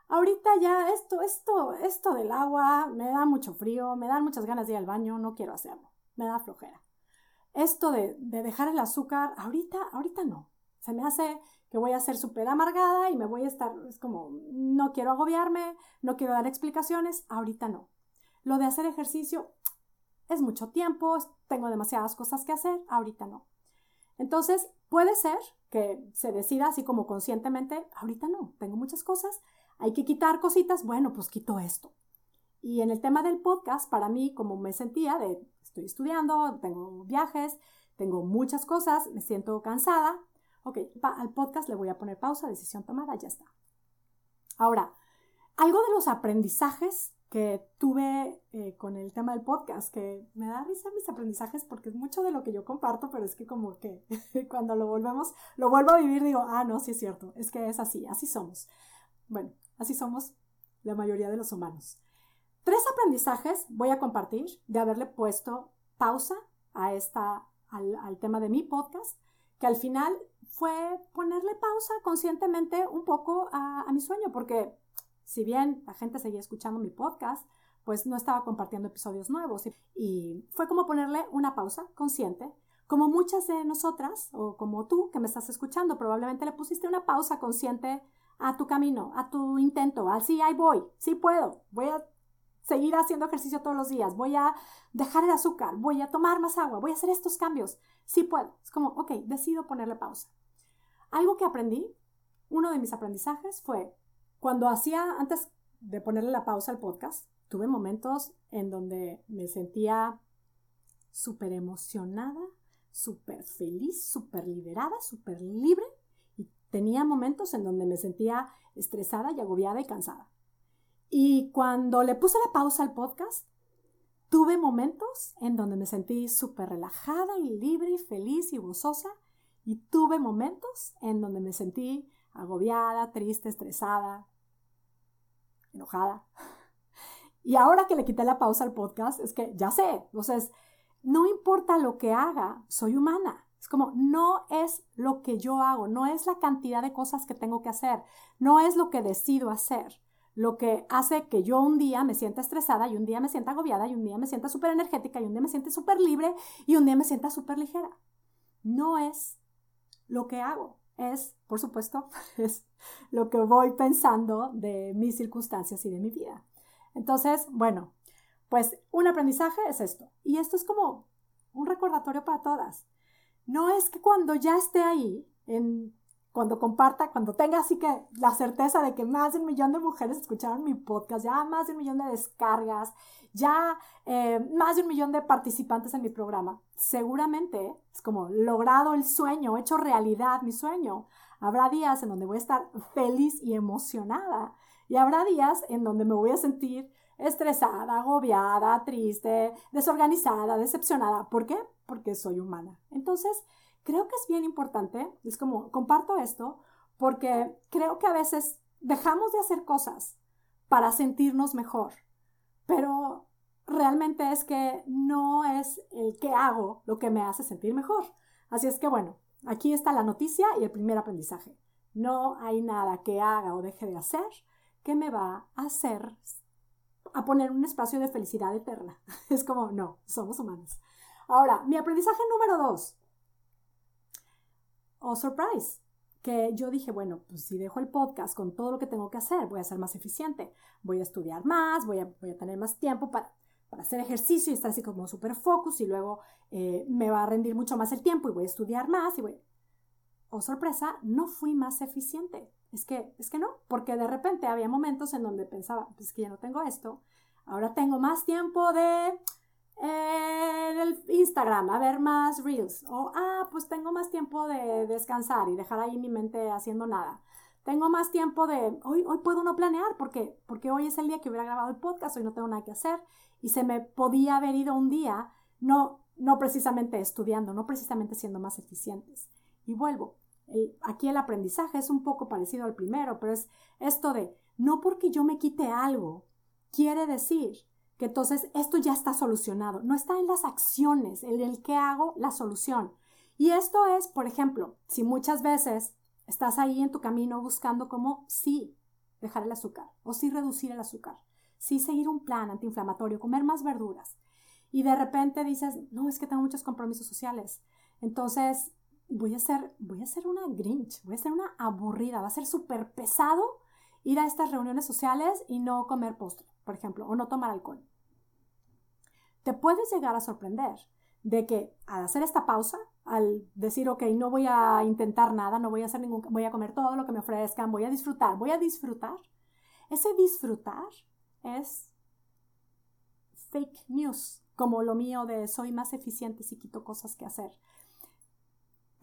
Ahorita 0.09 0.49
ya 0.61 0.89
esto, 0.89 1.21
esto, 1.21 1.73
esto 1.73 2.13
del 2.13 2.31
agua 2.31 2.87
me 2.87 3.09
da 3.09 3.25
mucho 3.25 3.53
frío, 3.53 3.95
me 3.95 4.07
dan 4.07 4.23
muchas 4.23 4.45
ganas 4.45 4.67
de 4.67 4.73
ir 4.73 4.77
al 4.77 4.85
baño, 4.85 5.17
no 5.17 5.35
quiero 5.35 5.53
hacerlo, 5.53 5.89
me 6.15 6.25
da 6.25 6.39
flojera. 6.39 6.81
Esto 7.53 7.91
de, 7.91 8.15
de 8.19 8.43
dejar 8.43 8.69
el 8.69 8.79
azúcar, 8.79 9.33
ahorita, 9.37 9.77
ahorita 9.91 10.23
no. 10.23 10.49
Se 10.79 10.93
me 10.93 11.03
hace 11.03 11.41
que 11.69 11.77
voy 11.77 11.91
a 11.91 11.99
ser 11.99 12.15
súper 12.15 12.47
amargada 12.47 13.09
y 13.09 13.17
me 13.17 13.25
voy 13.25 13.43
a 13.43 13.47
estar, 13.47 13.73
es 13.89 13.99
como, 13.99 14.29
no 14.51 14.93
quiero 14.93 15.11
agobiarme, 15.11 15.75
no 16.01 16.15
quiero 16.15 16.33
dar 16.33 16.47
explicaciones, 16.47 17.25
ahorita 17.27 17.67
no. 17.67 17.89
Lo 18.43 18.57
de 18.57 18.65
hacer 18.65 18.85
ejercicio, 18.85 19.51
es 20.29 20.41
mucho 20.41 20.69
tiempo, 20.69 21.17
tengo 21.47 21.69
demasiadas 21.69 22.15
cosas 22.15 22.45
que 22.45 22.51
hacer, 22.51 22.79
ahorita 22.87 23.27
no. 23.27 23.45
Entonces, 24.17 24.67
puede 24.89 25.15
ser 25.15 25.37
que 25.69 26.03
se 26.13 26.31
decida 26.31 26.67
así 26.67 26.83
como 26.83 27.07
conscientemente, 27.07 27.87
ahorita 27.95 28.27
no, 28.27 28.53
tengo 28.57 28.75
muchas 28.75 29.03
cosas, 29.03 29.41
hay 29.79 29.93
que 29.93 30.05
quitar 30.05 30.39
cositas, 30.39 30.83
bueno, 30.83 31.13
pues 31.13 31.29
quito 31.29 31.59
esto. 31.59 31.91
Y 32.61 32.81
en 32.81 32.89
el 32.89 32.99
tema 32.99 33.21
del 33.21 33.39
podcast, 33.39 33.89
para 33.89 34.09
mí, 34.09 34.33
como 34.33 34.57
me 34.57 34.73
sentía 34.73 35.17
de, 35.17 35.39
estoy 35.63 35.85
estudiando, 35.85 36.59
tengo 36.61 37.03
viajes, 37.05 37.57
tengo 37.95 38.23
muchas 38.23 38.65
cosas, 38.65 39.07
me 39.11 39.21
siento 39.21 39.61
cansada, 39.61 40.19
ok, 40.63 40.79
al 41.01 41.29
podcast 41.29 41.69
le 41.69 41.75
voy 41.75 41.89
a 41.89 41.97
poner 41.97 42.19
pausa, 42.19 42.47
decisión 42.47 42.83
tomada, 42.83 43.15
ya 43.15 43.27
está. 43.27 43.45
Ahora, 44.57 44.93
algo 45.55 45.81
de 45.81 45.91
los 45.91 46.07
aprendizajes 46.07 47.13
que 47.37 47.63
tuve 47.77 48.41
eh, 48.51 48.75
con 48.77 48.97
el 48.97 49.13
tema 49.13 49.33
del 49.33 49.43
podcast, 49.43 49.93
que 49.93 50.27
me 50.33 50.47
da 50.47 50.63
risa 50.63 50.89
mis 50.95 51.07
aprendizajes 51.07 51.63
porque 51.63 51.89
es 51.89 51.95
mucho 51.95 52.23
de 52.23 52.31
lo 52.31 52.43
que 52.43 52.51
yo 52.51 52.65
comparto, 52.65 53.11
pero 53.11 53.25
es 53.25 53.35
que 53.35 53.45
como 53.45 53.77
que 53.77 54.03
cuando 54.49 54.75
lo 54.75 54.87
volvemos, 54.87 55.35
lo 55.55 55.69
vuelvo 55.69 55.91
a 55.91 55.99
vivir, 55.99 56.23
digo, 56.23 56.43
ah, 56.47 56.63
no, 56.63 56.79
sí 56.79 56.91
es 56.91 56.99
cierto, 56.99 57.33
es 57.35 57.51
que 57.51 57.69
es 57.69 57.79
así, 57.79 58.07
así 58.07 58.25
somos. 58.25 58.67
Bueno, 59.27 59.51
así 59.77 59.93
somos 59.93 60.33
la 60.81 60.95
mayoría 60.95 61.29
de 61.29 61.37
los 61.37 61.51
humanos. 61.51 61.99
Tres 62.63 62.83
aprendizajes 62.91 63.67
voy 63.69 63.91
a 63.91 63.99
compartir 63.99 64.47
de 64.65 64.79
haberle 64.79 65.05
puesto 65.05 65.69
pausa 65.99 66.33
a 66.73 66.95
esta, 66.95 67.45
al, 67.69 68.17
tema 68.19 68.39
de 68.39 68.49
mi 68.49 68.63
podcast, 68.63 69.15
que 69.59 69.67
al 69.67 69.75
final 69.75 70.17
fue 70.49 70.73
ponerle 71.13 71.53
pausa 71.53 71.93
conscientemente 72.01 72.87
un 72.87 73.05
poco 73.05 73.47
a, 73.51 73.81
a 73.87 73.93
mi 73.93 74.01
sueño, 74.01 74.31
porque 74.31 74.75
si 75.27 75.43
bien 75.43 75.83
la 75.85 75.93
gente 75.93 76.19
seguía 76.19 76.39
escuchando 76.39 76.79
mi 76.79 76.89
podcast, 76.89 77.45
pues 77.83 78.05
no 78.05 78.15
estaba 78.15 78.45
compartiendo 78.45 78.87
episodios 78.87 79.29
nuevos. 79.29 79.63
Y 79.93 80.47
fue 80.53 80.69
como 80.69 80.87
ponerle 80.87 81.25
una 81.31 81.53
pausa 81.53 81.85
consciente, 81.95 82.49
como 82.87 83.09
muchas 83.09 83.45
de 83.45 83.65
nosotras, 83.65 84.29
o 84.31 84.55
como 84.55 84.87
tú 84.87 85.11
que 85.11 85.19
me 85.19 85.27
estás 85.27 85.49
escuchando, 85.49 85.97
probablemente 85.97 86.45
le 86.45 86.53
pusiste 86.53 86.87
una 86.87 87.05
pausa 87.05 87.39
consciente 87.39 88.01
a 88.39 88.55
tu 88.55 88.67
camino, 88.67 89.11
a 89.15 89.29
tu 89.29 89.59
intento, 89.59 90.09
al 90.09 90.23
sí, 90.23 90.39
ahí 90.41 90.53
voy, 90.53 90.81
sí 90.97 91.13
puedo, 91.13 91.61
voy 91.71 91.89
a 91.89 92.05
seguir 92.61 92.95
haciendo 92.95 93.25
ejercicio 93.25 93.61
todos 93.61 93.75
los 93.75 93.89
días, 93.89 94.15
voy 94.15 94.35
a 94.35 94.55
dejar 94.93 95.25
el 95.25 95.31
azúcar, 95.31 95.75
voy 95.75 96.01
a 96.01 96.09
tomar 96.09 96.39
más 96.39 96.57
agua, 96.57 96.79
voy 96.79 96.91
a 96.91 96.93
hacer 96.93 97.09
estos 97.09 97.37
cambios, 97.37 97.77
sí 98.05 98.23
puedo. 98.23 98.55
Es 98.63 98.71
como, 98.71 98.89
ok, 98.89 99.11
decido 99.25 99.67
ponerle 99.67 99.95
pausa. 99.95 100.29
Algo 101.11 101.35
que 101.35 101.45
aprendí, 101.45 101.93
uno 102.49 102.71
de 102.71 102.79
mis 102.79 102.93
aprendizajes 102.93 103.61
fue 103.61 103.93
cuando 104.39 104.69
hacía, 104.69 105.15
antes 105.19 105.49
de 105.79 106.01
ponerle 106.01 106.31
la 106.31 106.45
pausa 106.45 106.71
al 106.71 106.79
podcast, 106.79 107.27
tuve 107.49 107.67
momentos 107.67 108.31
en 108.51 108.69
donde 108.69 109.23
me 109.27 109.47
sentía 109.47 110.19
súper 111.11 111.53
emocionada, 111.53 112.41
súper 112.91 113.43
feliz, 113.43 114.05
súper 114.05 114.47
liberada, 114.47 114.99
súper 115.01 115.41
libre. 115.41 115.85
Y 116.37 116.47
tenía 116.69 117.03
momentos 117.03 117.53
en 117.53 117.63
donde 117.63 117.85
me 117.85 117.97
sentía 117.97 118.47
estresada 118.75 119.31
y 119.31 119.39
agobiada 119.39 119.81
y 119.81 119.85
cansada. 119.85 120.29
Y 121.09 121.51
cuando 121.51 122.03
le 122.03 122.15
puse 122.15 122.37
la 122.45 122.51
pausa 122.51 122.83
al 122.83 122.93
podcast, 122.93 123.47
tuve 124.29 124.57
momentos 124.57 125.33
en 125.41 125.55
donde 125.55 125.77
me 125.77 125.85
sentí 125.85 126.27
súper 126.27 126.69
relajada 126.69 127.37
y 127.39 127.57
libre 127.57 127.91
y 127.91 127.97
feliz 127.97 128.51
y 128.53 128.57
gozosa. 128.57 129.09
Y 129.65 129.77
tuve 129.89 130.19
momentos 130.19 130.93
en 131.01 131.21
donde 131.21 131.39
me 131.39 131.53
sentí 131.53 132.09
agobiada, 132.37 133.11
triste, 133.11 133.49
estresada, 133.49 134.27
enojada. 135.73 136.23
Y 137.43 137.55
ahora 137.55 137.87
que 137.87 137.95
le 137.95 138.05
quité 138.05 138.23
la 138.23 138.39
pausa 138.39 138.63
al 138.63 138.73
podcast, 138.73 139.19
es 139.19 139.33
que 139.33 139.53
ya 139.55 139.71
sé, 139.71 139.89
entonces, 139.89 140.51
no 141.03 141.27
importa 141.27 141.77
lo 141.77 141.97
que 141.97 142.11
haga, 142.13 142.63
soy 142.67 142.97
humana. 142.97 143.45
Es 143.59 143.69
como, 143.69 143.91
no 143.95 144.45
es 144.49 144.83
lo 144.95 145.23
que 145.23 145.39
yo 145.39 145.61
hago, 145.61 145.87
no 145.87 146.05
es 146.05 146.25
la 146.25 146.39
cantidad 146.39 146.81
de 146.81 146.93
cosas 146.93 147.25
que 147.25 147.33
tengo 147.33 147.61
que 147.63 147.69
hacer, 147.69 148.03
no 148.39 148.59
es 148.59 148.75
lo 148.75 148.89
que 148.89 149.01
decido 149.01 149.49
hacer. 149.49 150.01
lo 150.35 150.59
que 150.59 150.85
hace 150.89 151.27
que 151.29 151.41
yo 151.41 151.59
un 151.59 151.79
día 151.79 152.03
me 152.03 152.13
sienta 152.13 152.41
estresada 152.41 152.87
y 152.87 152.95
un 152.95 153.05
día 153.05 153.19
me 153.19 153.27
sienta 153.27 153.51
agobiada 153.51 153.87
y 153.87 153.95
un 153.95 154.03
día 154.03 154.19
me 154.19 154.27
sienta 154.27 154.49
súper 154.49 154.71
energética 154.71 155.19
y 155.19 155.23
un 155.25 155.31
día 155.31 155.41
me 155.41 155.47
sienta 155.49 155.71
súper 155.71 155.99
libre 155.99 156.31
y 156.67 156.75
un 156.75 156.85
día 156.85 156.95
me 156.95 157.05
sienta 157.05 157.31
súper 157.31 157.57
ligera. 157.57 157.89
No 158.61 158.99
es 158.99 159.39
lo 160.07 160.27
que 160.27 160.39
hago, 160.39 160.77
es, 160.97 161.35
por 161.47 161.59
supuesto, 161.59 162.09
es 162.37 162.65
lo 163.11 163.29
que 163.29 163.37
voy 163.37 163.71
pensando 163.71 164.51
de 164.53 164.93
mis 164.95 165.17
circunstancias 165.17 165.85
y 165.85 165.89
de 165.89 165.99
mi 165.99 166.09
vida. 166.09 166.43
Entonces, 166.93 167.45
bueno, 167.51 167.93
pues 168.49 168.77
un 168.91 169.07
aprendizaje 169.07 169.61
es 169.69 169.81
esto. 169.81 170.11
Y 170.23 170.37
esto 170.37 170.55
es 170.55 170.63
como 170.63 171.07
un 171.53 171.65
recordatorio 171.65 172.25
para 172.25 172.41
todas. 172.41 172.85
No 173.45 173.75
es 173.75 173.89
que 173.89 174.01
cuando 174.01 174.35
ya 174.35 174.57
esté 174.57 174.81
ahí, 174.81 175.27
en 175.47 175.96
cuando 176.37 176.59
comparta, 176.59 177.09
cuando 177.09 177.33
tenga 177.33 177.57
así 177.57 177.79
que 177.79 177.87
la 178.19 178.29
certeza 178.29 178.83
de 178.83 178.93
que 178.93 179.05
más 179.05 179.33
de 179.33 179.39
un 179.39 179.47
millón 179.47 179.71
de 179.71 179.79
mujeres 179.79 180.19
escucharon 180.19 180.63
mi 180.63 180.75
podcast, 180.75 181.25
ya 181.25 181.43
más 181.45 181.65
de 181.65 181.73
un 181.73 181.79
millón 181.79 181.97
de 181.97 182.11
descargas, 182.11 182.93
ya 183.33 183.75
eh, 184.05 184.39
más 184.53 184.75
de 184.75 184.83
un 184.83 184.87
millón 184.87 185.11
de 185.11 185.23
participantes 185.23 185.95
en 185.95 186.03
mi 186.03 186.09
programa, 186.09 186.61
seguramente 186.75 187.75
es 187.91 188.03
como 188.03 188.29
logrado 188.29 188.93
el 188.93 189.03
sueño, 189.03 189.57
hecho 189.57 189.77
realidad 189.77 190.43
mi 190.43 190.51
sueño. 190.51 191.07
Habrá 191.39 191.69
días 191.69 192.03
en 192.03 192.09
donde 192.09 192.27
voy 192.27 192.37
a 192.37 192.41
estar 192.41 192.69
feliz 192.93 193.41
y 193.41 193.55
emocionada 193.55 194.53
y 194.89 194.97
habrá 194.97 195.25
días 195.25 195.63
en 195.69 195.83
donde 195.83 196.05
me 196.05 196.13
voy 196.13 196.29
a 196.29 196.37
sentir 196.37 196.87
estresada, 197.17 198.01
agobiada, 198.01 198.85
triste, 198.85 199.55
desorganizada, 199.71 200.55
decepcionada. 200.59 201.29
¿Por 201.29 201.47
qué? 201.47 201.57
Porque 201.87 202.13
soy 202.13 202.39
humana. 202.39 202.77
Entonces, 202.91 203.43
creo 203.87 204.05
que 204.09 204.15
es 204.21 204.27
bien 204.27 204.43
importante, 204.43 205.09
es 205.23 205.37
como, 205.37 205.71
comparto 205.71 206.17
esto, 206.17 206.59
porque 206.97 207.57
creo 207.69 207.99
que 207.99 208.07
a 208.07 208.11
veces 208.11 208.59
dejamos 208.81 209.31
de 209.31 209.39
hacer 209.39 209.63
cosas 209.63 210.17
para 210.67 210.91
sentirnos 210.91 211.55
mejor, 211.55 211.93
pero 212.65 213.27
realmente 213.65 214.29
es 214.33 214.43
que 214.43 214.83
no 214.87 215.45
es 215.45 215.79
el 215.91 216.19
que 216.19 216.33
hago 216.33 216.83
lo 216.85 216.99
que 216.99 217.09
me 217.09 217.21
hace 217.21 217.43
sentir 217.43 217.73
mejor. 217.73 218.03
Así 218.49 218.67
es 218.67 218.77
que 218.77 218.89
bueno, 218.89 219.15
aquí 219.45 219.71
está 219.71 219.93
la 219.93 220.03
noticia 220.03 220.45
y 220.59 220.65
el 220.65 220.71
primer 220.71 220.97
aprendizaje. 220.97 221.57
No 221.93 222.35
hay 222.41 222.61
nada 222.61 223.03
que 223.03 223.21
haga 223.21 223.55
o 223.55 223.61
deje 223.61 223.85
de 223.85 223.95
hacer 223.95 224.27
que 224.83 224.95
me 224.95 225.09
va 225.09 225.47
a 225.55 225.61
hacer 225.61 226.13
a 227.13 227.23
poner 227.23 227.51
un 227.51 227.63
espacio 227.63 228.01
de 228.01 228.09
felicidad 228.09 228.53
eterna. 228.53 228.99
Es 229.29 229.45
como, 229.45 229.71
no, 229.71 229.99
somos 230.07 230.41
humanos. 230.41 230.77
Ahora, 231.29 231.63
mi 231.63 231.77
aprendizaje 231.77 232.21
número 232.29 232.57
dos 232.57 232.96
oh 234.99 235.15
surprise, 235.15 235.81
que 236.21 236.51
yo 236.53 236.69
dije, 236.71 236.91
bueno, 236.91 237.21
pues 237.27 237.45
si 237.45 237.57
dejo 237.57 237.79
el 237.79 237.87
podcast 237.87 238.35
con 238.35 238.55
todo 238.55 238.71
lo 238.71 238.79
que 238.79 238.87
tengo 238.87 239.09
que 239.09 239.17
hacer, 239.17 239.47
voy 239.47 239.59
a 239.59 239.63
ser 239.63 239.77
más 239.77 239.95
eficiente, 239.95 240.51
voy 240.83 240.99
a 240.99 241.03
estudiar 241.03 241.45
más, 241.45 241.85
voy 241.85 241.99
a, 241.99 242.05
voy 242.21 242.31
a 242.31 242.37
tener 242.37 242.57
más 242.57 242.77
tiempo 242.79 243.11
para, 243.11 243.33
para 243.69 243.83
hacer 243.83 243.99
ejercicio 243.99 244.51
y 244.51 244.55
estar 244.55 244.71
así 244.71 244.81
como 244.81 245.07
súper 245.07 245.35
focus 245.35 245.81
y 245.81 245.85
luego 245.85 246.19
eh, 246.51 246.85
me 246.89 247.09
va 247.09 247.23
a 247.23 247.25
rendir 247.25 247.55
mucho 247.55 247.77
más 247.77 247.91
el 247.91 248.01
tiempo 248.01 248.29
y 248.29 248.33
voy 248.33 248.43
a 248.43 248.47
estudiar 248.47 248.87
más 248.87 249.17
y 249.17 249.21
voy... 249.21 249.37
Oh, 250.29 250.41
sorpresa, 250.41 250.97
no 251.03 251.27
fui 251.27 251.53
más 251.53 251.79
eficiente. 251.79 252.51
Es 252.73 252.83
que, 252.83 253.13
es 253.17 253.29
que 253.29 253.39
no, 253.39 253.47
porque 253.69 253.95
de 253.95 254.07
repente 254.07 254.45
había 254.45 254.67
momentos 254.67 255.13
en 255.13 255.23
donde 255.23 255.45
pensaba, 255.45 255.87
pues 255.95 256.11
que 256.11 256.23
ya 256.23 256.29
no 256.29 256.37
tengo 256.37 256.61
esto, 256.63 257.01
ahora 257.45 257.73
tengo 257.73 257.99
más 257.99 258.25
tiempo 258.25 258.73
de 258.73 259.17
en 259.81 260.79
el 260.79 261.03
Instagram 261.07 261.69
a 261.69 261.79
ver 261.79 261.99
más 261.99 262.43
reels. 262.43 262.83
O, 262.89 263.11
ah, 263.15 263.47
pues 263.51 263.67
tengo 263.67 263.91
más 263.91 264.09
tiempo 264.09 264.47
de 264.47 264.87
descansar 264.87 265.49
y 265.49 265.55
dejar 265.55 265.79
ahí 265.79 265.97
mi 265.97 266.09
mente 266.09 266.49
haciendo 266.49 266.87
nada. 266.87 267.21
Tengo 267.63 267.89
más 267.89 268.11
tiempo 268.11 268.47
de, 268.47 268.79
hoy, 268.83 269.03
hoy 269.05 269.17
puedo 269.19 269.43
no 269.43 269.55
planear 269.55 269.97
porque, 269.97 270.39
porque 270.45 270.71
hoy 270.71 270.87
es 270.87 270.97
el 270.97 271.07
día 271.07 271.19
que 271.19 271.29
hubiera 271.29 271.43
grabado 271.43 271.69
el 271.69 271.75
podcast, 271.75 272.15
hoy 272.15 272.23
no 272.23 272.33
tengo 272.33 272.47
nada 272.47 272.63
que 272.63 272.71
hacer 272.71 272.99
y 273.41 273.49
se 273.49 273.63
me 273.63 273.81
podía 273.81 274.37
haber 274.37 274.55
ido 274.55 274.73
un 274.73 274.89
día, 274.89 275.33
no, 275.59 275.99
no 276.15 276.39
precisamente 276.39 276.99
estudiando, 276.99 277.53
no 277.53 277.65
precisamente 277.65 278.15
siendo 278.15 278.39
más 278.39 278.57
eficientes. 278.57 279.29
Y 279.65 279.75
vuelvo, 279.75 280.15
aquí 280.81 281.09
el 281.09 281.17
aprendizaje 281.17 281.77
es 281.77 281.89
un 281.89 282.03
poco 282.03 282.29
parecido 282.29 282.65
al 282.65 282.75
primero, 282.75 283.19
pero 283.19 283.33
es 283.33 283.49
esto 283.79 284.13
de, 284.13 284.35
no 284.57 284.79
porque 284.79 285.11
yo 285.11 285.23
me 285.23 285.37
quite 285.37 285.67
algo, 285.67 286.25
quiere 286.71 287.05
decir 287.05 287.57
que 287.97 288.05
entonces 288.05 288.49
esto 288.53 288.77
ya 288.77 288.93
está 288.93 289.13
solucionado. 289.13 289.81
No 289.83 289.95
está 289.95 290.19
en 290.19 290.27
las 290.27 290.45
acciones, 290.45 291.23
en 291.23 291.41
el 291.41 291.61
que 291.61 291.75
hago 291.75 292.13
la 292.15 292.31
solución. 292.31 292.91
Y 293.37 293.51
esto 293.51 293.85
es, 293.87 294.07
por 294.07 294.27
ejemplo, 294.27 294.77
si 294.87 295.03
muchas 295.03 295.41
veces 295.41 295.93
estás 296.27 296.59
ahí 296.59 296.81
en 296.81 296.91
tu 296.91 297.01
camino 297.01 297.41
buscando 297.41 297.89
cómo 297.89 298.25
sí 298.27 298.75
dejar 299.21 299.43
el 299.43 299.51
azúcar 299.51 299.89
o 300.03 300.13
sí 300.13 300.29
reducir 300.29 300.71
el 300.71 300.79
azúcar, 300.79 301.17
sí 301.57 301.79
seguir 301.79 302.07
un 302.07 302.23
plan 302.23 302.51
antiinflamatorio, 302.51 303.19
comer 303.19 303.43
más 303.43 303.63
verduras. 303.63 304.17
Y 304.71 304.83
de 304.83 304.95
repente 304.95 305.43
dices, 305.43 305.75
no, 305.91 306.07
es 306.07 306.19
que 306.19 306.27
tengo 306.27 306.41
muchos 306.41 306.63
compromisos 306.63 307.07
sociales. 307.07 307.61
Entonces, 308.01 308.71
voy 309.09 309.33
a 309.33 309.39
ser, 309.39 309.73
voy 309.79 310.03
a 310.03 310.05
ser 310.05 310.27
una 310.27 310.41
grinch, 310.49 311.03
voy 311.03 311.15
a 311.15 311.19
ser 311.19 311.31
una 311.31 311.55
aburrida, 311.57 312.21
va 312.21 312.27
a 312.27 312.31
ser 312.31 312.45
súper 312.45 312.91
pesado 312.91 313.43
ir 314.03 314.19
a 314.19 314.27
estas 314.27 314.51
reuniones 314.51 314.85
sociales 314.85 315.43
y 315.47 315.59
no 315.59 315.87
comer 315.87 316.17
postre 316.17 316.56
por 316.67 316.75
ejemplo, 316.75 317.07
o 317.07 317.15
no 317.15 317.29
tomar 317.29 317.49
alcohol. 317.49 317.81
Te 319.43 319.53
puedes 319.53 319.89
llegar 319.93 320.13
a 320.17 320.19
sorprender 320.19 320.75
de 321.23 321.45
que 321.45 321.73
al 321.85 322.03
hacer 322.03 322.23
esta 322.23 322.45
pausa, 322.45 322.77
al 323.05 323.47
decir, 323.55 323.87
ok, 323.87 324.03
no 324.13 324.29
voy 324.29 324.47
a 324.47 324.83
intentar 324.83 325.33
nada, 325.33 325.59
no 325.59 325.69
voy 325.69 325.81
a 325.81 325.85
hacer 325.85 326.01
ningún, 326.01 326.21
voy 326.29 326.43
a 326.43 326.51
comer 326.51 326.73
todo 326.73 326.97
lo 326.97 327.05
que 327.05 327.13
me 327.13 327.19
ofrezcan, 327.19 327.71
voy 327.71 327.85
a 327.85 327.89
disfrutar, 327.89 328.37
voy 328.37 328.51
a 328.51 328.57
disfrutar. 328.57 329.15
Ese 329.89 330.13
disfrutar 330.15 330.89
es 331.43 331.89
fake 333.49 333.85
news, 333.87 334.43
como 334.57 334.83
lo 334.83 334.93
mío 334.93 335.25
de 335.25 335.47
soy 335.47 335.71
más 335.71 335.93
eficiente 335.93 336.43
si 336.43 336.59
quito 336.59 336.83
cosas 336.83 337.15
que 337.15 337.25
hacer. 337.25 337.57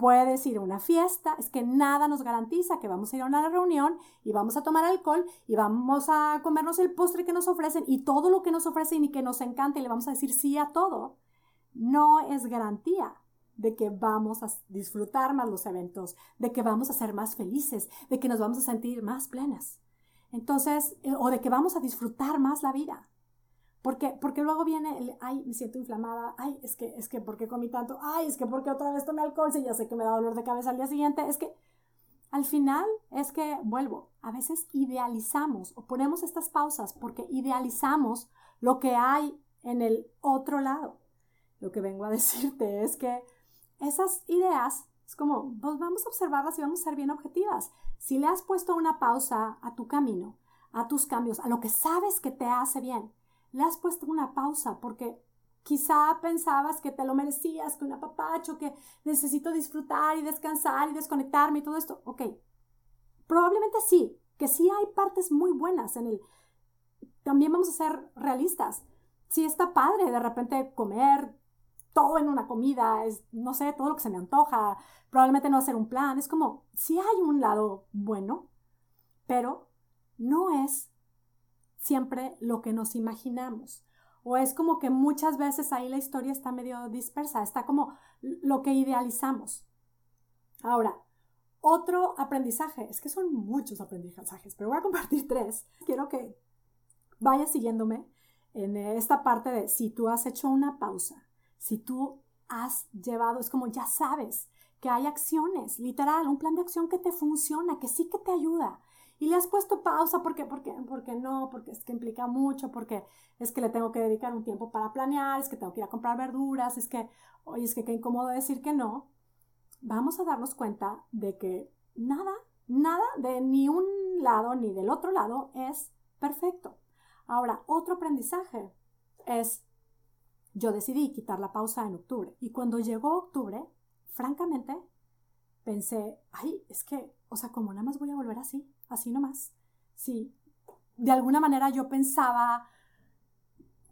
Puedes 0.05 0.45
ir 0.45 0.59
a 0.59 0.61
una 0.61 0.81
fiesta, 0.81 1.35
es 1.39 1.49
que 1.49 1.63
nada 1.63 2.09
nos 2.09 2.21
garantiza 2.21 2.79
que 2.79 2.89
vamos 2.89 3.11
a 3.11 3.17
ir 3.17 3.23
a 3.23 3.25
una 3.25 3.49
reunión 3.49 3.97
y 4.23 4.33
vamos 4.33 4.55
a 4.55 4.63
tomar 4.63 4.85
alcohol 4.85 5.25
y 5.47 5.57
vamos 5.57 6.11
a 6.11 6.43
comernos 6.43 6.79
el 6.79 6.93
postre 6.93 7.25
que 7.25 7.33
nos 7.33 7.49
ofrecen 7.49 7.85
y 7.87 8.05
todo 8.05 8.29
lo 8.29 8.43
que 8.43 8.51
nos 8.51 8.67
ofrecen 8.67 9.03
y 9.03 9.11
que 9.11 9.23
nos 9.23 9.41
encanta 9.41 9.79
y 9.79 9.83
le 9.83 9.89
vamos 9.89 10.07
a 10.07 10.11
decir 10.11 10.35
sí 10.35 10.59
a 10.59 10.73
todo. 10.73 11.17
No 11.73 12.21
es 12.21 12.45
garantía 12.45 13.15
de 13.57 13.77
que 13.77 13.89
vamos 13.89 14.43
a 14.43 14.49
disfrutar 14.69 15.33
más 15.33 15.49
los 15.49 15.65
eventos, 15.65 16.17
de 16.37 16.53
que 16.53 16.61
vamos 16.61 16.91
a 16.91 16.93
ser 16.93 17.15
más 17.15 17.35
felices, 17.35 17.89
de 18.11 18.21
que 18.21 18.29
nos 18.29 18.39
vamos 18.39 18.59
a 18.59 18.61
sentir 18.61 19.03
más 19.03 19.29
plenas. 19.29 19.81
Entonces, 20.33 20.99
eh, 21.03 21.15
o 21.19 21.31
de 21.31 21.41
que 21.41 21.49
vamos 21.49 21.77
a 21.77 21.81
disfrutar 21.81 22.39
más 22.39 22.63
la 22.63 22.73
vida. 22.73 23.09
Porque, 23.85 24.17
porque 24.19 24.43
luego 24.43 24.65
viene 24.65 24.97
el, 24.97 25.15
ay, 25.21 25.45
me 25.45 25.53
siento 25.53 25.77
inflamada, 25.77 26.35
ay, 26.39 26.59
es 26.63 26.75
que, 26.75 26.97
es 26.97 27.07
que, 27.07 27.21
¿por 27.21 27.37
qué 27.37 27.49
comí 27.49 27.69
tanto? 27.69 27.99
Ay, 28.01 28.27
es 28.27 28.39
que, 28.39 28.47
¿por 28.47 28.63
qué 28.63 28.71
otra 28.71 28.91
vez 28.95 29.05
tomé 29.05 29.21
alcohol? 29.21 29.53
Si 29.53 29.63
ya 29.63 29.75
sé 29.75 29.87
que 29.87 29.95
me 29.95 30.05
da 30.05 30.13
dolor 30.13 30.35
de 30.35 30.43
cabeza 30.43 30.71
al 30.71 30.79
día 30.79 30.87
siguiente. 30.87 31.29
Es 31.29 31.37
que, 31.37 31.55
al 32.31 32.47
final, 32.47 32.87
es 33.11 33.31
que, 33.31 33.59
vuelvo, 33.63 34.09
a 34.23 34.31
veces 34.31 34.69
idealizamos 34.73 35.75
o 35.77 35.85
ponemos 35.85 36.23
estas 36.23 36.49
pausas 36.49 36.95
porque 36.95 37.27
idealizamos 37.29 38.31
lo 38.59 38.81
que 38.81 38.97
hay 38.97 39.39
en 39.65 39.83
el 39.83 40.07
otro 40.23 40.61
lado. 40.61 40.97
Lo 41.61 41.71
que 41.71 41.83
vengo 41.83 42.07
a 42.07 42.11
decirte 42.19 42.85
es 42.85 42.97
que 42.97 43.23
esas 43.81 44.23
ideas, 44.29 44.87
es 45.07 45.15
como, 45.15 45.53
pues 45.61 45.79
vamos 45.79 46.07
a 46.07 46.09
observarlas 46.09 46.59
y 46.59 46.63
vamos 46.63 46.81
a 46.81 46.85
ser 46.85 46.97
bien 46.97 47.11
objetivas. 47.11 47.71
Si 47.99 48.19
le 48.19 48.29
has 48.29 48.41
puesto 48.41 48.75
una 48.75 48.99
pausa 48.99 49.59
a 49.61 49.75
tu 49.75 49.89
camino, 49.89 50.39
a 50.73 50.89
tus 50.89 51.05
cambios, 51.05 51.39
a 51.39 51.49
lo 51.49 51.61
que 51.61 51.69
sabes 51.69 52.19
que 52.21 52.31
te 52.31 52.47
hace 52.47 52.81
bien, 52.81 53.13
le 53.55 53.63
has 53.63 53.77
puesto 53.77 54.07
una 54.07 54.35
pausa 54.35 54.81
porque 54.81 55.17
quizá 55.63 56.19
pensabas 56.21 56.81
que 56.81 56.91
te 56.91 57.05
lo 57.05 57.15
merecías, 57.15 57.77
que 57.77 57.85
un 57.85 57.93
apapacho, 57.93 58.59
que 58.59 58.75
necesito 59.05 59.53
disfrutar 59.53 60.19
y 60.19 60.23
descansar 60.23 60.91
y 60.91 60.93
desconectarme 60.93 61.61
y 61.61 61.63
todo 61.63 61.77
esto. 61.77 62.03
Ok, 62.05 62.23
probablemente 63.29 63.79
sí, 63.89 64.21
que 64.37 64.49
sí 64.49 64.69
hay 64.69 64.87
partes 64.95 65.31
muy 65.31 65.53
buenas 65.53 65.97
en 65.97 66.09
el... 66.09 66.21
También 67.23 67.53
vamos 67.53 67.69
a 67.69 67.73
ser 67.73 68.11
realistas. 68.17 68.83
Sí 69.29 69.45
está 69.45 69.73
padre 69.73 70.11
de 70.11 70.21
repente 70.21 70.73
comer 70.75 71.39
todo 71.93 72.19
en 72.19 72.29
una 72.29 72.49
comida, 72.49 73.05
es, 73.05 73.23
no 73.31 73.55
sé, 73.55 73.73
todo 73.73 73.89
lo 73.89 73.95
que 73.95 74.03
se 74.03 74.11
me 74.11 74.19
antoja, 74.19 74.77
probablemente 75.11 75.49
no 75.49 75.59
hacer 75.59 75.77
un 75.77 75.89
plan, 75.89 76.19
es 76.19 76.27
como, 76.27 76.65
sí 76.75 76.99
hay 76.99 77.23
un 77.23 77.41
lado 77.41 77.87
bueno, 77.93 78.49
pero 79.29 79.69
no 80.19 80.65
es 80.65 80.91
siempre 81.85 82.35
lo 82.41 82.63
que 82.63 82.73
nos 82.73 82.95
imaginamos. 82.95 83.85
O 84.23 84.39
es 84.39 84.55
como 84.55 84.79
que 84.79 84.89
muchas 84.89 85.37
veces 85.37 85.71
ahí 85.71 85.91
la 85.91 85.99
historia 85.99 86.33
está 86.33 86.51
medio 86.51 86.89
dispersa, 86.89 87.43
está 87.43 87.67
como 87.67 87.95
lo 88.23 88.63
que 88.63 88.73
idealizamos. 88.73 89.67
Ahora, 90.63 90.97
otro 91.61 92.15
aprendizaje, 92.19 92.89
es 92.89 93.03
que 93.03 93.11
son 93.11 93.35
muchos 93.35 93.83
aprendizajes, 93.83 94.55
pero 94.55 94.71
voy 94.71 94.79
a 94.79 94.83
compartir 94.83 95.29
tres. 95.29 95.67
Quiero 95.85 96.09
que 96.09 96.35
vayas 97.21 97.53
siguiéndome 97.53 98.09
en 98.55 98.79
esta 98.79 99.23
parte 99.23 99.51
de 99.51 99.69
si 99.69 99.91
tú 99.91 100.09
has 100.09 100.25
hecho 100.25 100.49
una 100.49 100.79
pausa, 100.79 101.29
si 101.59 101.77
tú 101.77 102.23
has 102.49 102.91
llevado, 102.93 103.41
es 103.41 103.51
como 103.51 103.67
ya 103.67 103.87
sabes 103.87 104.49
que 104.81 104.89
hay 104.89 105.07
acciones, 105.07 105.79
literal, 105.79 106.29
un 106.29 106.39
plan 106.39 106.55
de 106.55 106.63
acción 106.63 106.89
que 106.89 106.99
te 106.99 107.13
funciona, 107.13 107.79
que 107.79 107.89
sí 107.89 108.09
que 108.09 108.19
te 108.19 108.33
ayuda, 108.33 108.81
y 109.19 109.29
le 109.29 109.37
has 109.37 109.47
puesto 109.47 109.83
pausa 109.83 110.23
porque, 110.23 110.45
porque, 110.45 110.73
porque 110.89 111.15
no, 111.15 111.49
porque 111.51 111.71
es 111.71 111.85
que 111.85 111.93
implica 111.93 112.27
mucho, 112.27 112.71
porque 112.71 113.05
es 113.39 113.53
que 113.53 113.61
le 113.61 113.71
tengo 113.71 113.93
que 113.93 114.01
dedicar 114.01 114.35
un 114.35 114.45
tiempo 114.45 114.71
para 114.71 114.93
planear, 114.93 115.41
es 115.41 115.49
que 115.49 115.57
tengo 115.57 115.73
que 115.73 115.81
ir 115.81 115.85
a 115.85 115.89
comprar 115.89 116.17
verduras, 116.17 116.77
es 116.79 116.89
que, 116.89 117.09
oye, 117.45 117.65
es 117.65 117.75
que 117.75 117.85
qué 117.85 117.93
incómodo 117.93 118.29
decir 118.29 118.61
que 118.63 118.73
no, 118.73 119.09
vamos 119.81 120.19
a 120.19 120.25
darnos 120.25 120.55
cuenta 120.55 121.05
de 121.13 121.39
que 121.39 121.71
nada, 121.95 122.33
nada 122.67 123.05
de 123.19 123.41
ni 123.41 123.69
un 123.69 123.85
lado 124.21 124.55
ni 124.55 124.73
del 124.73 124.91
otro 124.91 125.13
lado 125.13 125.51
es 125.55 125.93
perfecto. 126.19 126.79
Ahora, 127.27 127.63
otro 127.67 127.95
aprendizaje 127.95 128.71
es, 129.27 129.63
yo 130.55 130.73
decidí 130.73 131.13
quitar 131.13 131.39
la 131.39 131.53
pausa 131.53 131.87
en 131.87 131.95
octubre 131.95 132.35
y 132.41 132.51
cuando 132.51 132.79
llegó 132.79 133.17
octubre, 133.17 133.65
francamente, 134.13 134.77
pensé, 135.65 136.19
ay, 136.33 136.63
es 136.69 136.85
que, 136.85 137.13
o 137.29 137.37
sea, 137.37 137.51
como 137.51 137.73
nada 137.73 137.85
más 137.85 137.99
voy 137.99 138.11
a 138.11 138.17
volver 138.17 138.39
así, 138.39 138.67
así 138.89 139.11
nomás. 139.11 139.53
Sí, 139.95 140.35
de 140.97 141.13
alguna 141.13 141.41
manera 141.41 141.71
yo 141.71 141.89
pensaba, 141.89 142.69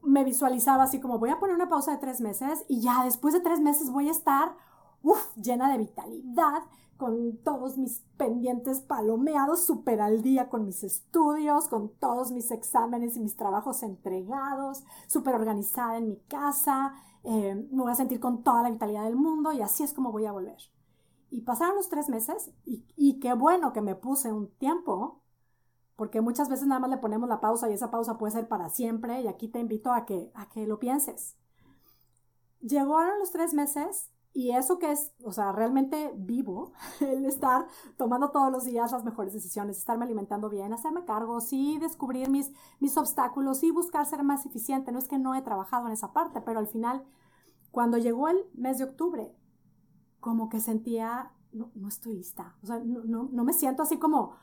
me 0.02 0.24
visualizaba 0.24 0.84
así 0.84 1.00
como 1.00 1.18
voy 1.18 1.30
a 1.30 1.38
poner 1.38 1.54
una 1.54 1.68
pausa 1.68 1.92
de 1.92 1.98
tres 1.98 2.20
meses 2.20 2.64
y 2.68 2.80
ya 2.80 3.04
después 3.04 3.34
de 3.34 3.40
tres 3.40 3.60
meses 3.60 3.90
voy 3.90 4.08
a 4.08 4.12
estar, 4.12 4.56
uff, 5.02 5.36
llena 5.36 5.70
de 5.70 5.78
vitalidad, 5.78 6.62
con 6.96 7.36
todos 7.38 7.78
mis 7.78 8.04
pendientes 8.16 8.80
palomeados, 8.80 9.64
súper 9.64 10.00
al 10.00 10.22
día 10.22 10.48
con 10.48 10.64
mis 10.64 10.84
estudios, 10.84 11.66
con 11.66 11.88
todos 11.98 12.30
mis 12.30 12.52
exámenes 12.52 13.16
y 13.16 13.20
mis 13.20 13.36
trabajos 13.36 13.82
entregados, 13.82 14.84
súper 15.08 15.34
organizada 15.34 15.96
en 15.96 16.10
mi 16.10 16.16
casa, 16.28 16.94
eh, 17.24 17.54
me 17.72 17.82
voy 17.82 17.90
a 17.90 17.96
sentir 17.96 18.20
con 18.20 18.44
toda 18.44 18.62
la 18.62 18.70
vitalidad 18.70 19.04
del 19.04 19.16
mundo 19.16 19.52
y 19.52 19.62
así 19.62 19.82
es 19.82 19.92
como 19.92 20.12
voy 20.12 20.26
a 20.26 20.32
volver. 20.32 20.58
Y 21.32 21.40
pasaron 21.40 21.76
los 21.76 21.88
tres 21.88 22.10
meses 22.10 22.50
y, 22.66 23.18
qué 23.18 23.32
bueno 23.32 23.72
que 23.72 23.80
me 23.80 23.94
puse 23.94 24.30
un 24.30 24.50
tiempo, 24.58 25.22
porque 25.96 26.20
muchas 26.20 26.50
veces 26.50 26.66
nada 26.66 26.78
más 26.78 26.90
le 26.90 26.98
ponemos 26.98 27.26
la 27.26 27.40
pausa 27.40 27.70
y 27.70 27.72
esa 27.72 27.90
pausa 27.90 28.18
puede 28.18 28.34
ser 28.34 28.48
para 28.48 28.68
siempre 28.68 29.22
y 29.22 29.28
aquí 29.28 29.48
te 29.48 29.58
invito 29.58 29.92
a 29.94 30.04
que, 30.04 30.30
a 30.34 30.50
que 30.50 30.66
lo 30.66 30.78
pienses. 30.78 31.38
Llegaron 32.60 33.18
los 33.18 33.32
tres 33.32 33.54
meses 33.54 34.10
y 34.34 34.50
eso 34.50 34.78
que 34.78 34.92
es, 34.92 35.14
o 35.24 35.32
sea, 35.32 35.52
realmente 35.52 36.12
vivo, 36.14 36.74
el 37.00 37.24
estar 37.24 37.66
tomando 37.96 38.30
todos 38.30 38.52
los 38.52 38.64
días 38.64 38.92
las 38.92 39.02
mejores 39.02 39.32
decisiones, 39.32 39.78
estarme 39.78 40.04
alimentando 40.04 40.50
bien, 40.50 40.74
hacerme 40.74 41.06
cargo, 41.06 41.40
sí 41.40 41.78
descubrir 41.78 42.28
mis, 42.28 42.52
mis 42.78 42.94
obstáculos, 42.98 43.60
sí 43.60 43.70
buscar 43.70 44.04
ser 44.04 44.22
más 44.22 44.44
eficiente. 44.44 44.92
No 44.92 44.98
es 44.98 45.08
que 45.08 45.18
no 45.18 45.34
he 45.34 45.40
trabajado 45.40 45.86
en 45.86 45.94
esa 45.94 46.12
parte, 46.12 46.42
pero 46.42 46.58
al 46.58 46.66
final, 46.66 47.06
cuando 47.70 47.96
llegó 47.96 48.28
el 48.28 48.44
mes 48.52 48.76
de 48.76 48.84
octubre, 48.84 49.34
como 50.22 50.48
que 50.48 50.60
sentía, 50.60 51.32
no, 51.52 51.72
no 51.74 51.88
estoy 51.88 52.14
lista. 52.14 52.56
O 52.62 52.66
sea, 52.66 52.78
no, 52.78 53.02
no, 53.04 53.28
no 53.30 53.44
me 53.44 53.52
siento 53.52 53.82
así 53.82 53.98
como, 53.98 54.36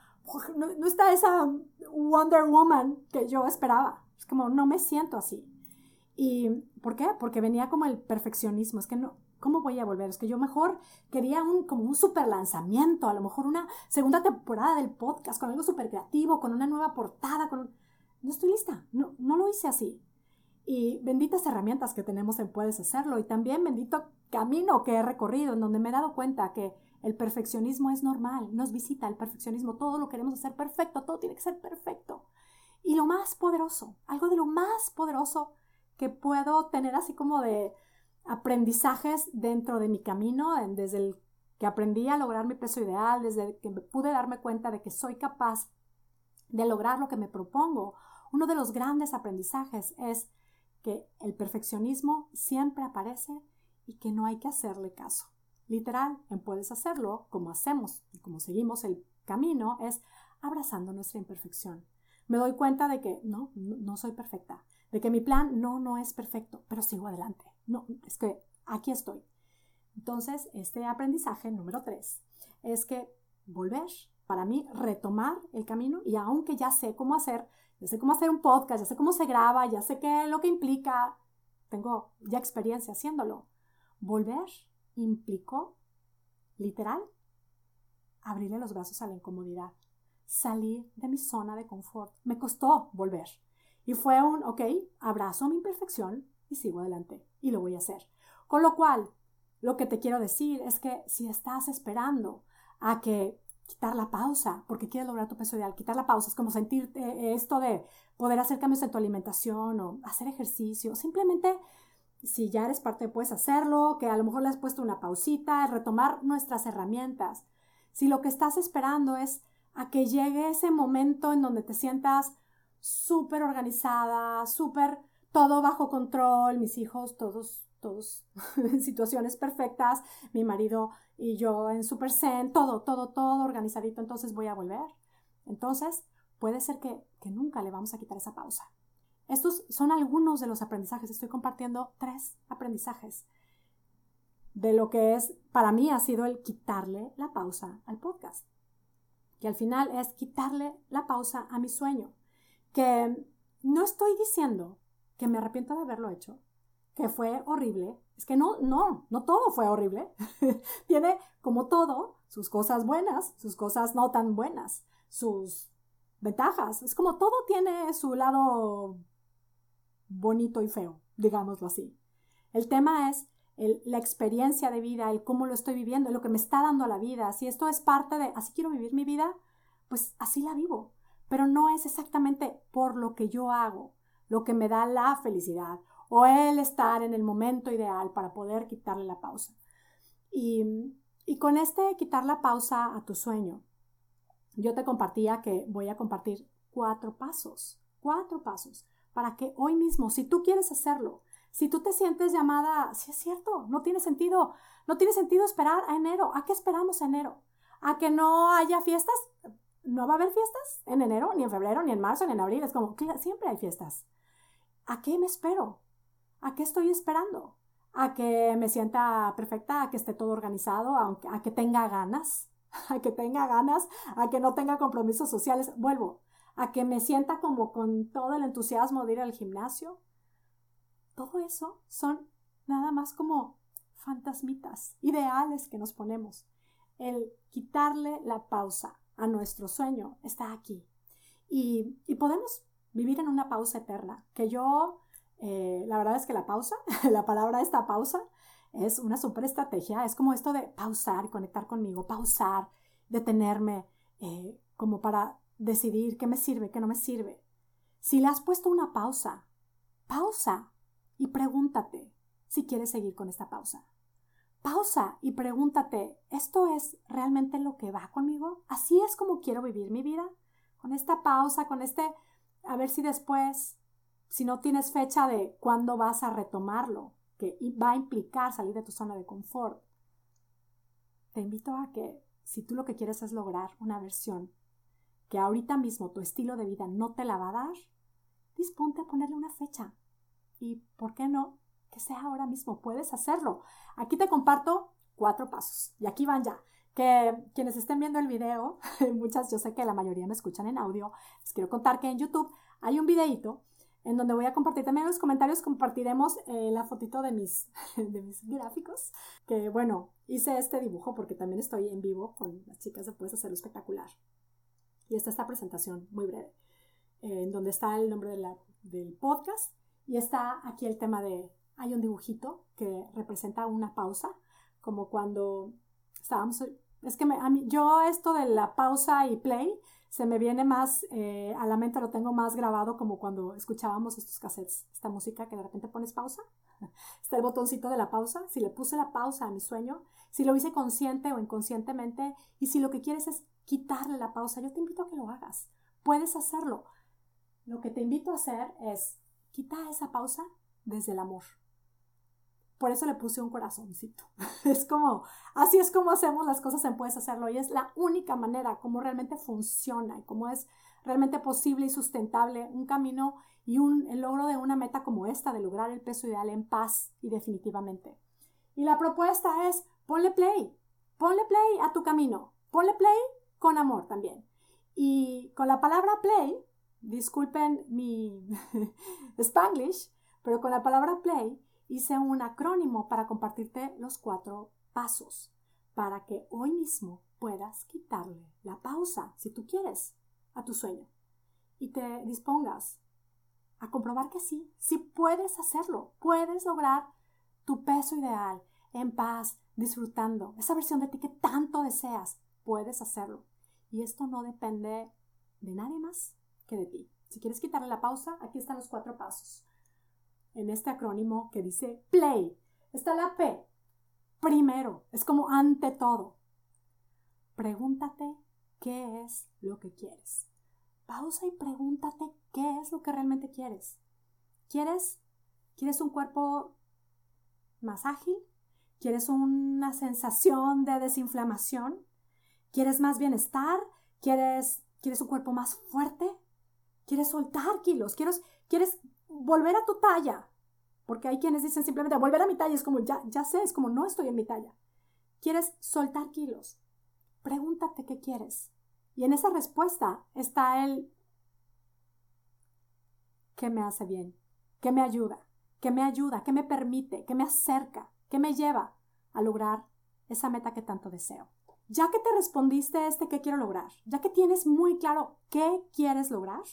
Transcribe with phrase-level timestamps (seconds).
[0.56, 1.50] no, está esa
[1.92, 4.04] Wonder Woman que yo esperaba.
[4.18, 5.44] Es como, no me siento así.
[6.18, 6.50] ¿Y
[6.82, 7.08] por qué?
[7.18, 8.82] Porque venía como el perfeccionismo.
[8.82, 10.10] Es que no, ¿Cómo voy a volver?
[10.10, 10.80] Es que yo mejor
[11.12, 15.50] quería un, como un super lanzamiento, a lo mejor una segunda temporada del podcast con
[15.50, 17.72] algo súper creativo, con una nueva portada, con...
[18.22, 20.02] No estoy lista, no, no lo hice así.
[20.66, 25.54] Y benditas herramientas que tenemos en Puedes Hacerlo y también bendito camino que he recorrido
[25.54, 29.78] en donde me he dado cuenta que el perfeccionismo es normal, nos visita el perfeccionismo,
[29.78, 32.26] todo lo queremos hacer perfecto, todo tiene que ser perfecto.
[32.84, 35.54] Y lo más poderoso, algo de lo más poderoso
[35.98, 37.74] que puedo tener así como de,
[38.30, 41.20] aprendizajes dentro de mi camino, desde el
[41.58, 45.15] que aprendí a lograr mi peso ideal, desde que pude darme cuenta de que soy
[45.15, 45.70] capaz
[46.48, 47.96] de lograr lo que me propongo.
[48.32, 50.30] Uno de los grandes aprendizajes es
[50.84, 53.42] que el perfeccionismo siempre aparece
[53.89, 55.25] y que no hay que hacerle caso.
[55.67, 60.02] Literal, en puedes hacerlo como hacemos y como seguimos el camino es
[60.41, 61.84] abrazando nuestra imperfección.
[62.28, 65.97] Me doy cuenta de que no, no soy perfecta, de que mi plan no, no
[65.97, 67.45] es perfecto, pero sigo adelante.
[67.65, 69.23] No, es que aquí estoy.
[69.95, 72.21] Entonces, este aprendizaje número tres
[72.62, 73.12] es que
[73.47, 73.89] volver,
[74.28, 77.47] para mí, retomar el camino y aunque ya sé cómo hacer,
[77.80, 80.39] ya sé cómo hacer un podcast, ya sé cómo se graba, ya sé qué lo
[80.41, 81.17] que implica,
[81.69, 83.49] tengo ya experiencia haciéndolo.
[84.02, 84.50] Volver
[84.96, 85.76] implicó,
[86.58, 87.02] literal,
[88.22, 89.72] abrirle los brazos a la incomodidad,
[90.26, 92.14] salir de mi zona de confort.
[92.24, 93.28] Me costó volver.
[93.86, 94.62] Y fue un, ok,
[95.00, 98.08] abrazo mi imperfección y sigo adelante y lo voy a hacer.
[98.48, 99.10] Con lo cual,
[99.62, 102.44] lo que te quiero decir es que si estás esperando
[102.80, 106.36] a que quitar la pausa, porque quieres lograr tu peso ideal, quitar la pausa es
[106.36, 107.84] como sentir esto de
[108.18, 111.58] poder hacer cambios en tu alimentación o hacer ejercicio, simplemente
[112.23, 115.65] si ya eres parte puedes hacerlo, que a lo mejor le has puesto una pausita,
[115.67, 117.45] retomar nuestras herramientas.
[117.93, 119.41] Si lo que estás esperando es
[119.73, 122.34] a que llegue ese momento en donde te sientas
[122.79, 124.99] súper organizada, súper
[125.32, 128.25] todo bajo control, mis hijos todos, todos
[128.58, 130.01] en situaciones perfectas,
[130.34, 134.79] mi marido y yo en super zen, todo, todo, todo organizadito, entonces voy a volver.
[135.45, 136.03] Entonces,
[136.39, 138.69] puede ser que, que nunca le vamos a quitar esa pausa.
[139.30, 141.10] Estos son algunos de los aprendizajes.
[141.10, 143.26] Estoy compartiendo tres aprendizajes
[144.54, 148.46] de lo que es, para mí ha sido el quitarle la pausa al podcast.
[149.39, 152.12] Que al final es quitarle la pausa a mi sueño
[152.74, 153.26] que
[153.63, 154.78] no estoy diciendo
[155.18, 156.39] que me arrepiento de haberlo hecho,
[156.96, 157.98] que fue horrible.
[158.18, 160.10] Es que no, no, no todo fue horrible.
[160.88, 165.70] Tiene, como todo, sus cosas buenas, sus cosas no tan buenas, sus
[166.22, 166.84] ventajas.
[166.84, 168.98] Es como todo tiene su lado
[170.10, 171.98] bonito y feo, digámoslo así.
[172.52, 173.28] El tema es
[173.86, 176.98] la experiencia de vida, el cómo lo estoy viviendo, lo que me está dando la
[176.98, 177.32] vida.
[177.32, 179.34] Si esto es parte de, así quiero vivir mi vida,
[179.88, 180.93] pues así la vivo
[181.30, 183.93] pero no es exactamente por lo que yo hago
[184.28, 188.67] lo que me da la felicidad o el estar en el momento ideal para poder
[188.67, 189.54] quitarle la pausa.
[190.32, 190.93] Y,
[191.26, 193.63] y con este quitar la pausa a tu sueño,
[194.56, 198.88] yo te compartía que voy a compartir cuatro pasos, cuatro pasos,
[199.19, 201.19] para que hoy mismo, si tú quieres hacerlo,
[201.51, 204.53] si tú te sientes llamada, si es cierto, no tiene sentido,
[204.88, 206.32] no tiene sentido esperar a enero.
[206.36, 207.41] ¿A qué esperamos enero?
[207.82, 209.15] ¿A que no haya fiestas?
[209.84, 212.39] no va a haber fiestas en enero, ni en febrero, ni en marzo, ni en
[212.39, 212.63] abril.
[212.63, 214.05] Es como, siempre hay fiestas.
[214.86, 215.79] ¿A qué me espero?
[216.39, 217.58] ¿A qué estoy esperando?
[217.91, 219.82] ¿A que me sienta perfecta?
[219.82, 220.95] ¿A que esté todo organizado?
[220.95, 222.47] ¿A que tenga ganas?
[222.88, 223.86] ¿A que tenga ganas?
[224.15, 225.73] ¿A que no tenga compromisos sociales?
[225.75, 226.21] Vuelvo.
[226.60, 229.98] ¿A que me sienta como con todo el entusiasmo de ir al gimnasio?
[231.15, 232.28] Todo eso son
[232.67, 233.56] nada más como
[233.95, 236.45] fantasmitas, ideales que nos ponemos.
[236.98, 240.86] El quitarle la pausa a nuestro sueño está aquí.
[241.48, 245.00] Y, podemos vivir en una pausa eterna, que yo,
[245.38, 246.76] eh, la verdad es que la pausa,
[247.10, 248.19] la palabra esta pausa,
[248.74, 252.67] es una super estrategia, es como esto de pausar y conectar conmigo, pausar,
[253.08, 253.88] detenerme,
[254.19, 257.43] eh, como para decidir qué me sirve, qué no me sirve.
[258.00, 259.45] Si le has puesto una pausa,
[260.08, 260.72] pausa
[261.17, 262.12] y pregúntate
[262.48, 263.86] si quieres seguir con esta pausa.
[264.62, 268.63] Pausa y pregúntate, ¿esto es realmente lo que va conmigo?
[268.67, 270.28] ¿Así es como quiero vivir mi vida?
[270.82, 272.10] Con esta pausa, con este,
[272.63, 273.78] a ver si después,
[274.30, 278.84] si no tienes fecha de cuándo vas a retomarlo, que va a implicar salir de
[278.84, 279.82] tu zona de confort,
[281.34, 284.52] te invito a que si tú lo que quieres es lograr una versión
[285.30, 287.76] que ahorita mismo tu estilo de vida no te la va a dar,
[288.58, 289.94] disponte a ponerle una fecha.
[290.60, 291.58] Y, ¿por qué no?
[291.92, 293.62] Que sea ahora mismo, puedes hacerlo.
[293.96, 295.94] Aquí te comparto cuatro pasos.
[296.00, 296.60] Y aquí van ya.
[296.96, 298.80] Que quienes estén viendo el video,
[299.15, 301.12] muchas, yo sé que la mayoría me escuchan en audio,
[301.42, 303.62] les quiero contar que en YouTube hay un videito
[304.04, 307.68] en donde voy a compartir también en los comentarios, compartiremos eh, la fotito de mis,
[307.98, 309.12] de mis gráficos,
[309.46, 313.34] que bueno, hice este dibujo porque también estoy en vivo con las chicas de Puedes
[313.34, 314.10] Hacerlo Espectacular.
[315.10, 316.54] Y está esta presentación muy breve,
[317.22, 319.74] eh, en donde está el nombre de la, del podcast
[320.08, 324.30] y está aquí el tema de, hay un dibujito que representa una pausa,
[324.82, 325.74] como cuando
[326.19, 326.63] estábamos,
[327.04, 331.06] es que a mí, yo esto de la pausa y play, se me viene más
[331.12, 335.48] eh, a la mente, lo tengo más grabado como cuando escuchábamos estos cassettes, esta música
[335.48, 336.41] que de repente pones pausa.
[337.22, 338.41] Está el botoncito de la pausa.
[338.50, 342.67] Si le puse la pausa a mi sueño, si lo hice consciente o inconscientemente, y
[342.67, 345.69] si lo que quieres es quitarle la pausa, yo te invito a que lo hagas.
[346.01, 346.86] Puedes hacerlo.
[347.67, 349.19] Lo que te invito a hacer es
[349.51, 350.41] quitar esa pausa
[350.86, 351.43] desde el amor.
[352.79, 354.23] Por eso le puse un corazoncito.
[354.65, 358.36] Es como, así es como hacemos las cosas en Puedes Hacerlo y es la única
[358.36, 360.65] manera como realmente funciona y cómo es
[361.05, 363.36] realmente posible y sustentable un camino
[363.67, 366.67] y un, el logro de una meta como esta de lograr el peso ideal en
[366.67, 368.17] paz y definitivamente.
[368.75, 370.75] Y la propuesta es ponle play,
[371.19, 373.19] ponle play a tu camino, ponle play
[373.60, 374.45] con amor también.
[374.95, 376.58] Y con la palabra play,
[377.02, 378.50] disculpen mi
[379.38, 385.52] spanglish, pero con la palabra play hice un acrónimo para compartirte los cuatro pasos
[385.93, 390.13] para que hoy mismo puedas quitarle la pausa, si tú quieres,
[390.54, 391.08] a tu sueño
[391.80, 393.00] y te dispongas
[393.80, 397.08] a comprobar que sí, sí puedes hacerlo, puedes lograr
[397.65, 403.45] tu peso ideal en paz, disfrutando esa versión de ti que tanto deseas, puedes hacerlo.
[403.91, 405.12] Y esto no depende
[405.62, 406.36] de nadie más
[406.67, 407.10] que de ti.
[407.30, 409.63] Si quieres quitarle la pausa, aquí están los cuatro pasos
[410.54, 412.58] en este acrónimo que dice play.
[412.91, 413.65] Está la P.
[414.39, 416.38] Primero, es como ante todo.
[417.56, 418.36] Pregúntate
[418.80, 420.47] qué es lo que quieres.
[421.06, 423.97] Pausa y pregúntate qué es lo que realmente quieres.
[424.69, 425.19] ¿Quieres,
[425.75, 426.75] quieres un cuerpo
[427.82, 428.38] más ágil?
[428.99, 431.99] ¿Quieres una sensación de desinflamación?
[432.71, 433.79] ¿Quieres más bienestar?
[434.21, 436.29] ¿Quieres, quieres un cuerpo más fuerte?
[437.05, 438.15] ¿Quieres soltar kilos?
[438.15, 438.97] ¿Quieres, quieres
[439.29, 440.47] volver a tu talla,
[441.05, 443.73] porque hay quienes dicen simplemente volver a mi talla, es como ya, ya sé, es
[443.73, 444.73] como no estoy en mi talla.
[445.41, 446.77] ¿Quieres soltar kilos?
[447.41, 448.69] Pregúntate qué quieres.
[449.15, 451.12] Y en esa respuesta está el
[453.55, 454.36] ¿qué me hace bien?
[454.82, 455.39] ¿Qué me ayuda?
[455.79, 456.43] ¿Qué me ayuda?
[456.43, 457.25] ¿Qué me permite?
[457.25, 458.10] ¿Qué me acerca?
[458.29, 458.93] ¿Qué me lleva
[459.34, 459.86] a lograr
[460.27, 461.47] esa meta que tanto deseo?
[461.89, 466.32] Ya que te respondiste este qué quiero lograr, ya que tienes muy claro qué quieres
[466.32, 466.63] lograr,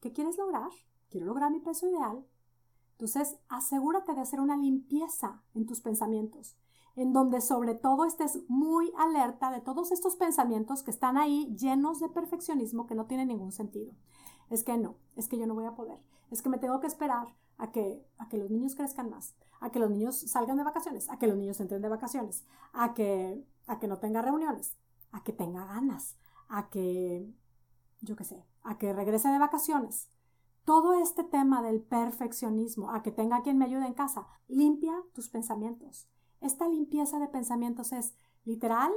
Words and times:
¿qué 0.00 0.12
quieres 0.12 0.38
lograr? 0.38 0.70
quiero 1.10 1.26
lograr 1.26 1.50
mi 1.50 1.60
peso 1.60 1.88
ideal. 1.88 2.24
Entonces, 2.92 3.38
asegúrate 3.48 4.14
de 4.14 4.20
hacer 4.20 4.40
una 4.40 4.56
limpieza 4.56 5.42
en 5.54 5.66
tus 5.66 5.80
pensamientos, 5.80 6.56
en 6.94 7.12
donde 7.12 7.40
sobre 7.40 7.74
todo 7.74 8.04
estés 8.04 8.40
muy 8.48 8.90
alerta 8.96 9.50
de 9.50 9.60
todos 9.60 9.92
estos 9.92 10.16
pensamientos 10.16 10.82
que 10.82 10.90
están 10.90 11.18
ahí 11.18 11.54
llenos 11.56 12.00
de 12.00 12.08
perfeccionismo 12.08 12.86
que 12.86 12.94
no 12.94 13.06
tienen 13.06 13.28
ningún 13.28 13.52
sentido. 13.52 13.92
Es 14.48 14.64
que 14.64 14.78
no, 14.78 14.96
es 15.14 15.28
que 15.28 15.38
yo 15.38 15.46
no 15.46 15.54
voy 15.54 15.66
a 15.66 15.74
poder, 15.74 15.98
es 16.30 16.40
que 16.40 16.48
me 16.48 16.58
tengo 16.58 16.80
que 16.80 16.86
esperar 16.86 17.28
a 17.58 17.72
que, 17.72 18.06
a 18.18 18.28
que 18.28 18.38
los 18.38 18.50
niños 18.50 18.74
crezcan 18.74 19.10
más, 19.10 19.34
a 19.60 19.70
que 19.70 19.78
los 19.78 19.90
niños 19.90 20.16
salgan 20.16 20.56
de 20.56 20.64
vacaciones, 20.64 21.10
a 21.10 21.18
que 21.18 21.26
los 21.26 21.36
niños 21.36 21.60
entren 21.60 21.82
de 21.82 21.88
vacaciones, 21.88 22.44
a 22.72 22.94
que, 22.94 23.44
a 23.66 23.78
que 23.78 23.88
no 23.88 23.98
tenga 23.98 24.22
reuniones, 24.22 24.76
a 25.12 25.22
que 25.22 25.32
tenga 25.32 25.64
ganas, 25.64 26.16
a 26.48 26.68
que, 26.68 27.32
yo 28.00 28.16
qué 28.16 28.24
sé, 28.24 28.44
a 28.62 28.78
que 28.78 28.92
regrese 28.92 29.28
de 29.28 29.38
vacaciones, 29.38 30.10
todo 30.64 30.94
este 30.94 31.24
tema 31.24 31.62
del 31.62 31.80
perfeccionismo, 31.80 32.90
a 32.90 33.02
que 33.02 33.12
tenga 33.12 33.42
quien 33.42 33.58
me 33.58 33.66
ayude 33.66 33.86
en 33.86 33.94
casa, 33.94 34.26
limpia 34.48 34.94
tus 35.14 35.28
pensamientos. 35.28 36.08
Esta 36.40 36.68
limpieza 36.68 37.18
de 37.18 37.28
pensamientos 37.28 37.92
es 37.92 38.14
literal 38.44 38.92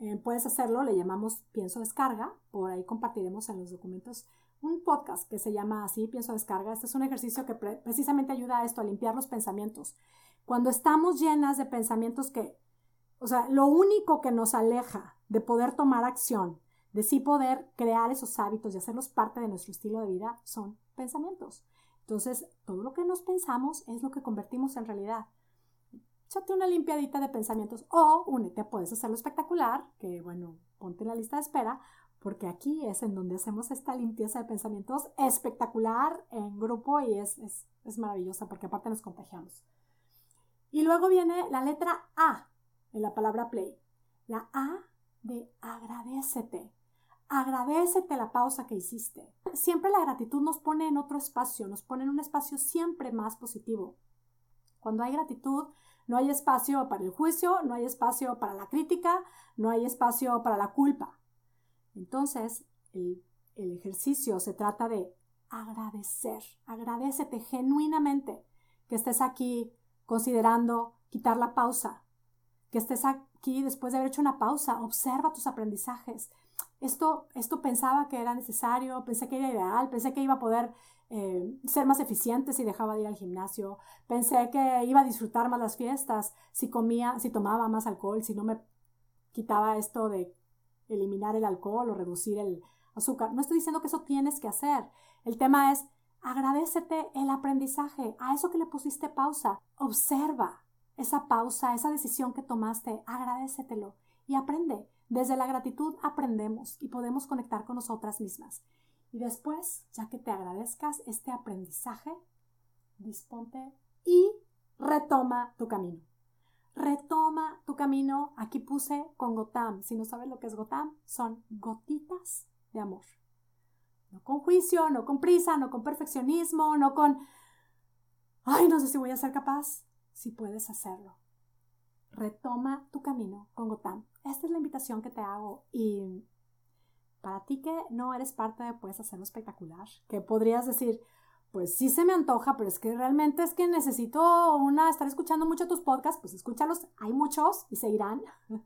eh, 0.00 0.16
puedes 0.22 0.44
hacerlo, 0.44 0.82
le 0.82 0.96
llamamos 0.96 1.42
pienso 1.52 1.80
descarga, 1.80 2.34
por 2.50 2.70
ahí 2.70 2.84
compartiremos 2.84 3.48
en 3.48 3.60
los 3.60 3.70
documentos 3.70 4.26
un 4.60 4.82
podcast 4.82 5.28
que 5.28 5.38
se 5.38 5.52
llama 5.52 5.84
así, 5.84 6.08
pienso 6.08 6.32
descarga. 6.32 6.72
Este 6.72 6.86
es 6.86 6.94
un 6.94 7.02
ejercicio 7.02 7.46
que 7.46 7.54
precisamente 7.54 8.32
ayuda 8.32 8.58
a 8.58 8.64
esto, 8.64 8.80
a 8.80 8.84
limpiar 8.84 9.14
los 9.14 9.26
pensamientos. 9.26 9.94
Cuando 10.44 10.70
estamos 10.70 11.20
llenas 11.20 11.58
de 11.58 11.66
pensamientos 11.66 12.30
que, 12.30 12.56
o 13.24 13.26
sea, 13.26 13.48
lo 13.48 13.64
único 13.64 14.20
que 14.20 14.30
nos 14.30 14.52
aleja 14.54 15.16
de 15.30 15.40
poder 15.40 15.74
tomar 15.74 16.04
acción, 16.04 16.60
de 16.92 17.02
sí 17.02 17.20
poder 17.20 17.66
crear 17.74 18.10
esos 18.10 18.38
hábitos 18.38 18.74
y 18.74 18.78
hacerlos 18.78 19.08
parte 19.08 19.40
de 19.40 19.48
nuestro 19.48 19.72
estilo 19.72 20.00
de 20.00 20.08
vida, 20.08 20.38
son 20.44 20.76
pensamientos. 20.94 21.64
Entonces, 22.00 22.46
todo 22.66 22.82
lo 22.82 22.92
que 22.92 23.02
nos 23.02 23.22
pensamos 23.22 23.82
es 23.88 24.02
lo 24.02 24.10
que 24.10 24.20
convertimos 24.20 24.76
en 24.76 24.84
realidad. 24.84 25.24
Échate 26.26 26.52
una 26.52 26.66
limpiadita 26.66 27.18
de 27.18 27.30
pensamientos 27.30 27.86
o 27.88 28.24
únete, 28.26 28.62
puedes 28.62 28.92
hacerlo 28.92 29.16
espectacular, 29.16 29.86
que 29.98 30.20
bueno, 30.20 30.58
ponte 30.76 31.04
en 31.04 31.08
la 31.08 31.14
lista 31.14 31.36
de 31.36 31.42
espera, 31.44 31.80
porque 32.18 32.46
aquí 32.46 32.86
es 32.86 33.02
en 33.02 33.14
donde 33.14 33.36
hacemos 33.36 33.70
esta 33.70 33.96
limpieza 33.96 34.40
de 34.40 34.48
pensamientos 34.48 35.08
espectacular 35.16 36.26
en 36.30 36.60
grupo 36.60 37.00
y 37.00 37.18
es, 37.18 37.38
es, 37.38 37.64
es 37.84 37.96
maravillosa 37.96 38.50
porque 38.50 38.66
aparte 38.66 38.90
nos 38.90 39.00
contagiamos. 39.00 39.64
Y 40.70 40.82
luego 40.82 41.08
viene 41.08 41.48
la 41.50 41.64
letra 41.64 42.10
A 42.16 42.48
en 42.94 43.02
la 43.02 43.12
palabra 43.12 43.50
play. 43.50 43.78
La 44.26 44.48
A 44.54 44.78
de 45.22 45.52
agradecete. 45.60 46.72
Agradecete 47.28 48.16
la 48.16 48.32
pausa 48.32 48.66
que 48.66 48.76
hiciste. 48.76 49.34
Siempre 49.52 49.90
la 49.90 50.00
gratitud 50.00 50.40
nos 50.40 50.58
pone 50.58 50.88
en 50.88 50.96
otro 50.96 51.18
espacio, 51.18 51.66
nos 51.68 51.82
pone 51.82 52.04
en 52.04 52.10
un 52.10 52.20
espacio 52.20 52.56
siempre 52.56 53.12
más 53.12 53.36
positivo. 53.36 53.96
Cuando 54.80 55.02
hay 55.02 55.12
gratitud, 55.12 55.66
no 56.06 56.18
hay 56.18 56.30
espacio 56.30 56.88
para 56.88 57.02
el 57.02 57.10
juicio, 57.10 57.62
no 57.62 57.74
hay 57.74 57.84
espacio 57.84 58.38
para 58.38 58.54
la 58.54 58.68
crítica, 58.68 59.24
no 59.56 59.70
hay 59.70 59.84
espacio 59.84 60.42
para 60.42 60.56
la 60.56 60.72
culpa. 60.72 61.18
Entonces, 61.94 62.64
el, 62.92 63.22
ejercicio 63.56 64.40
se 64.40 64.52
trata 64.52 64.88
de 64.88 65.14
agradecer. 65.48 66.42
Agradecete 66.66 67.40
genuinamente 67.40 68.44
que 68.88 68.96
estés 68.96 69.20
aquí 69.20 69.72
considerando 70.06 70.96
quitar 71.08 71.36
la 71.36 71.54
pausa, 71.54 72.03
que 72.74 72.78
estés 72.78 73.04
aquí 73.04 73.62
después 73.62 73.92
de 73.92 74.00
haber 74.00 74.08
hecho 74.08 74.20
una 74.20 74.36
pausa, 74.36 74.82
observa 74.82 75.32
tus 75.32 75.46
aprendizajes. 75.46 76.28
Esto, 76.80 77.28
esto 77.36 77.62
pensaba 77.62 78.08
que 78.08 78.20
era 78.20 78.34
necesario, 78.34 79.04
pensé 79.04 79.28
que 79.28 79.38
era 79.38 79.48
ideal, 79.48 79.88
pensé 79.90 80.12
que 80.12 80.20
iba 80.20 80.34
a 80.34 80.38
poder 80.40 80.74
eh, 81.08 81.56
ser 81.68 81.86
más 81.86 82.00
eficiente 82.00 82.52
si 82.52 82.64
dejaba 82.64 82.96
de 82.96 83.02
ir 83.02 83.06
al 83.06 83.14
gimnasio, 83.14 83.78
pensé 84.08 84.50
que 84.50 84.84
iba 84.86 85.02
a 85.02 85.04
disfrutar 85.04 85.48
más 85.48 85.60
las 85.60 85.76
fiestas 85.76 86.34
si 86.50 86.68
comía, 86.68 87.16
si 87.20 87.30
tomaba 87.30 87.68
más 87.68 87.86
alcohol, 87.86 88.24
si 88.24 88.34
no 88.34 88.42
me 88.42 88.58
quitaba 89.30 89.76
esto 89.76 90.08
de 90.08 90.34
eliminar 90.88 91.36
el 91.36 91.44
alcohol 91.44 91.90
o 91.90 91.94
reducir 91.94 92.38
el 92.38 92.60
azúcar. 92.96 93.32
No 93.34 93.40
estoy 93.40 93.58
diciendo 93.58 93.82
que 93.82 93.86
eso 93.86 94.02
tienes 94.02 94.40
que 94.40 94.48
hacer. 94.48 94.84
El 95.24 95.38
tema 95.38 95.70
es 95.70 95.84
agradecete 96.22 97.06
el 97.14 97.30
aprendizaje, 97.30 98.16
a 98.18 98.34
eso 98.34 98.50
que 98.50 98.58
le 98.58 98.66
pusiste 98.66 99.08
pausa. 99.08 99.60
Observa 99.76 100.63
esa 100.96 101.26
pausa, 101.26 101.74
esa 101.74 101.90
decisión 101.90 102.32
que 102.32 102.42
tomaste, 102.42 103.02
agradecetelo 103.06 103.94
y 104.26 104.34
aprende. 104.34 104.88
Desde 105.08 105.36
la 105.36 105.46
gratitud 105.46 105.96
aprendemos 106.02 106.76
y 106.80 106.88
podemos 106.88 107.26
conectar 107.26 107.64
con 107.64 107.76
nosotras 107.76 108.20
mismas. 108.20 108.62
Y 109.12 109.18
después, 109.18 109.84
ya 109.92 110.08
que 110.08 110.18
te 110.18 110.30
agradezcas 110.30 111.02
este 111.06 111.30
aprendizaje, 111.30 112.12
disponte 112.98 113.72
y 114.04 114.32
retoma 114.78 115.54
tu 115.56 115.68
camino. 115.68 116.00
Retoma 116.74 117.62
tu 117.64 117.76
camino. 117.76 118.34
Aquí 118.36 118.58
puse 118.58 119.06
con 119.16 119.34
Gotam. 119.34 119.82
Si 119.82 119.94
no 119.94 120.04
sabes 120.04 120.28
lo 120.28 120.40
que 120.40 120.48
es 120.48 120.56
Gotam, 120.56 120.96
son 121.04 121.44
gotitas 121.48 122.46
de 122.72 122.80
amor. 122.80 123.04
No 124.10 124.22
con 124.22 124.40
juicio, 124.40 124.90
no 124.90 125.04
con 125.04 125.20
prisa, 125.20 125.56
no 125.56 125.70
con 125.70 125.82
perfeccionismo, 125.82 126.76
no 126.76 126.94
con, 126.94 127.18
ay, 128.44 128.68
no 128.68 128.80
sé 128.80 128.88
si 128.88 128.98
voy 128.98 129.10
a 129.10 129.16
ser 129.16 129.32
capaz. 129.32 129.84
Si 130.14 130.30
puedes 130.30 130.70
hacerlo. 130.70 131.18
Retoma 132.10 132.88
tu 132.90 133.02
camino 133.02 133.48
con 133.52 133.68
Gotam. 133.68 134.06
Esta 134.24 134.46
es 134.46 134.50
la 134.50 134.56
invitación 134.56 135.02
que 135.02 135.10
te 135.10 135.20
hago 135.20 135.66
y 135.70 136.24
para 137.20 137.44
ti 137.44 137.60
que 137.60 137.74
no 137.90 138.14
eres 138.14 138.32
parte 138.32 138.62
de 138.62 138.74
Puedes 138.74 139.00
Hacerlo 139.00 139.24
Espectacular, 139.24 139.88
que 140.08 140.20
podrías 140.20 140.66
decir, 140.66 141.00
pues 141.50 141.76
sí 141.76 141.88
se 141.88 142.04
me 142.04 142.12
antoja, 142.12 142.56
pero 142.56 142.68
es 142.68 142.78
que 142.78 142.94
realmente 142.96 143.42
es 143.42 143.54
que 143.54 143.66
necesito 143.66 144.56
una, 144.56 144.90
estar 144.90 145.06
escuchando 145.06 145.46
mucho 145.46 145.66
tus 145.66 145.80
podcasts, 145.80 146.20
pues 146.20 146.34
escúchalos, 146.34 146.86
hay 146.98 147.12
muchos 147.12 147.66
y 147.70 147.76
se 147.76 147.88
irán. 147.88 148.22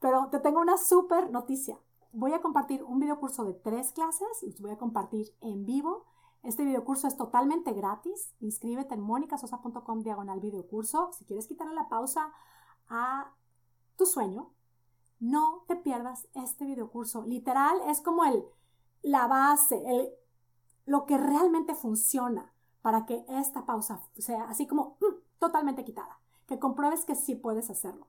Pero 0.00 0.28
te 0.28 0.38
tengo 0.38 0.60
una 0.60 0.76
súper 0.78 1.30
noticia. 1.30 1.78
Voy 2.12 2.32
a 2.32 2.40
compartir 2.40 2.84
un 2.84 3.00
video 3.00 3.18
curso 3.18 3.44
de 3.44 3.54
tres 3.54 3.92
clases, 3.92 4.28
los 4.42 4.60
voy 4.60 4.70
a 4.70 4.78
compartir 4.78 5.34
en 5.40 5.64
vivo. 5.64 6.06
Este 6.48 6.64
video 6.64 6.82
curso 6.82 7.06
es 7.06 7.14
totalmente 7.18 7.74
gratis. 7.74 8.32
Inscríbete 8.40 8.94
en 8.94 9.02
monicasosa.com 9.02 10.00
diagonal 10.00 10.40
curso. 10.66 11.10
Si 11.12 11.26
quieres 11.26 11.46
quitarle 11.46 11.74
la 11.74 11.90
pausa 11.90 12.32
a 12.88 13.34
tu 13.96 14.06
sueño, 14.06 14.50
no 15.20 15.64
te 15.68 15.76
pierdas 15.76 16.26
este 16.32 16.64
video 16.64 16.90
curso. 16.90 17.22
Literal 17.26 17.76
es 17.88 18.00
como 18.00 18.24
el, 18.24 18.46
la 19.02 19.26
base, 19.26 19.76
el 19.76 20.08
lo 20.86 21.04
que 21.04 21.18
realmente 21.18 21.74
funciona 21.74 22.54
para 22.80 23.04
que 23.04 23.26
esta 23.28 23.66
pausa 23.66 24.00
sea 24.16 24.48
así 24.48 24.66
como 24.66 24.96
mm, 25.00 25.38
totalmente 25.38 25.84
quitada, 25.84 26.18
que 26.46 26.58
compruebes 26.58 27.04
que 27.04 27.14
sí 27.14 27.34
puedes 27.34 27.68
hacerlo. 27.68 28.06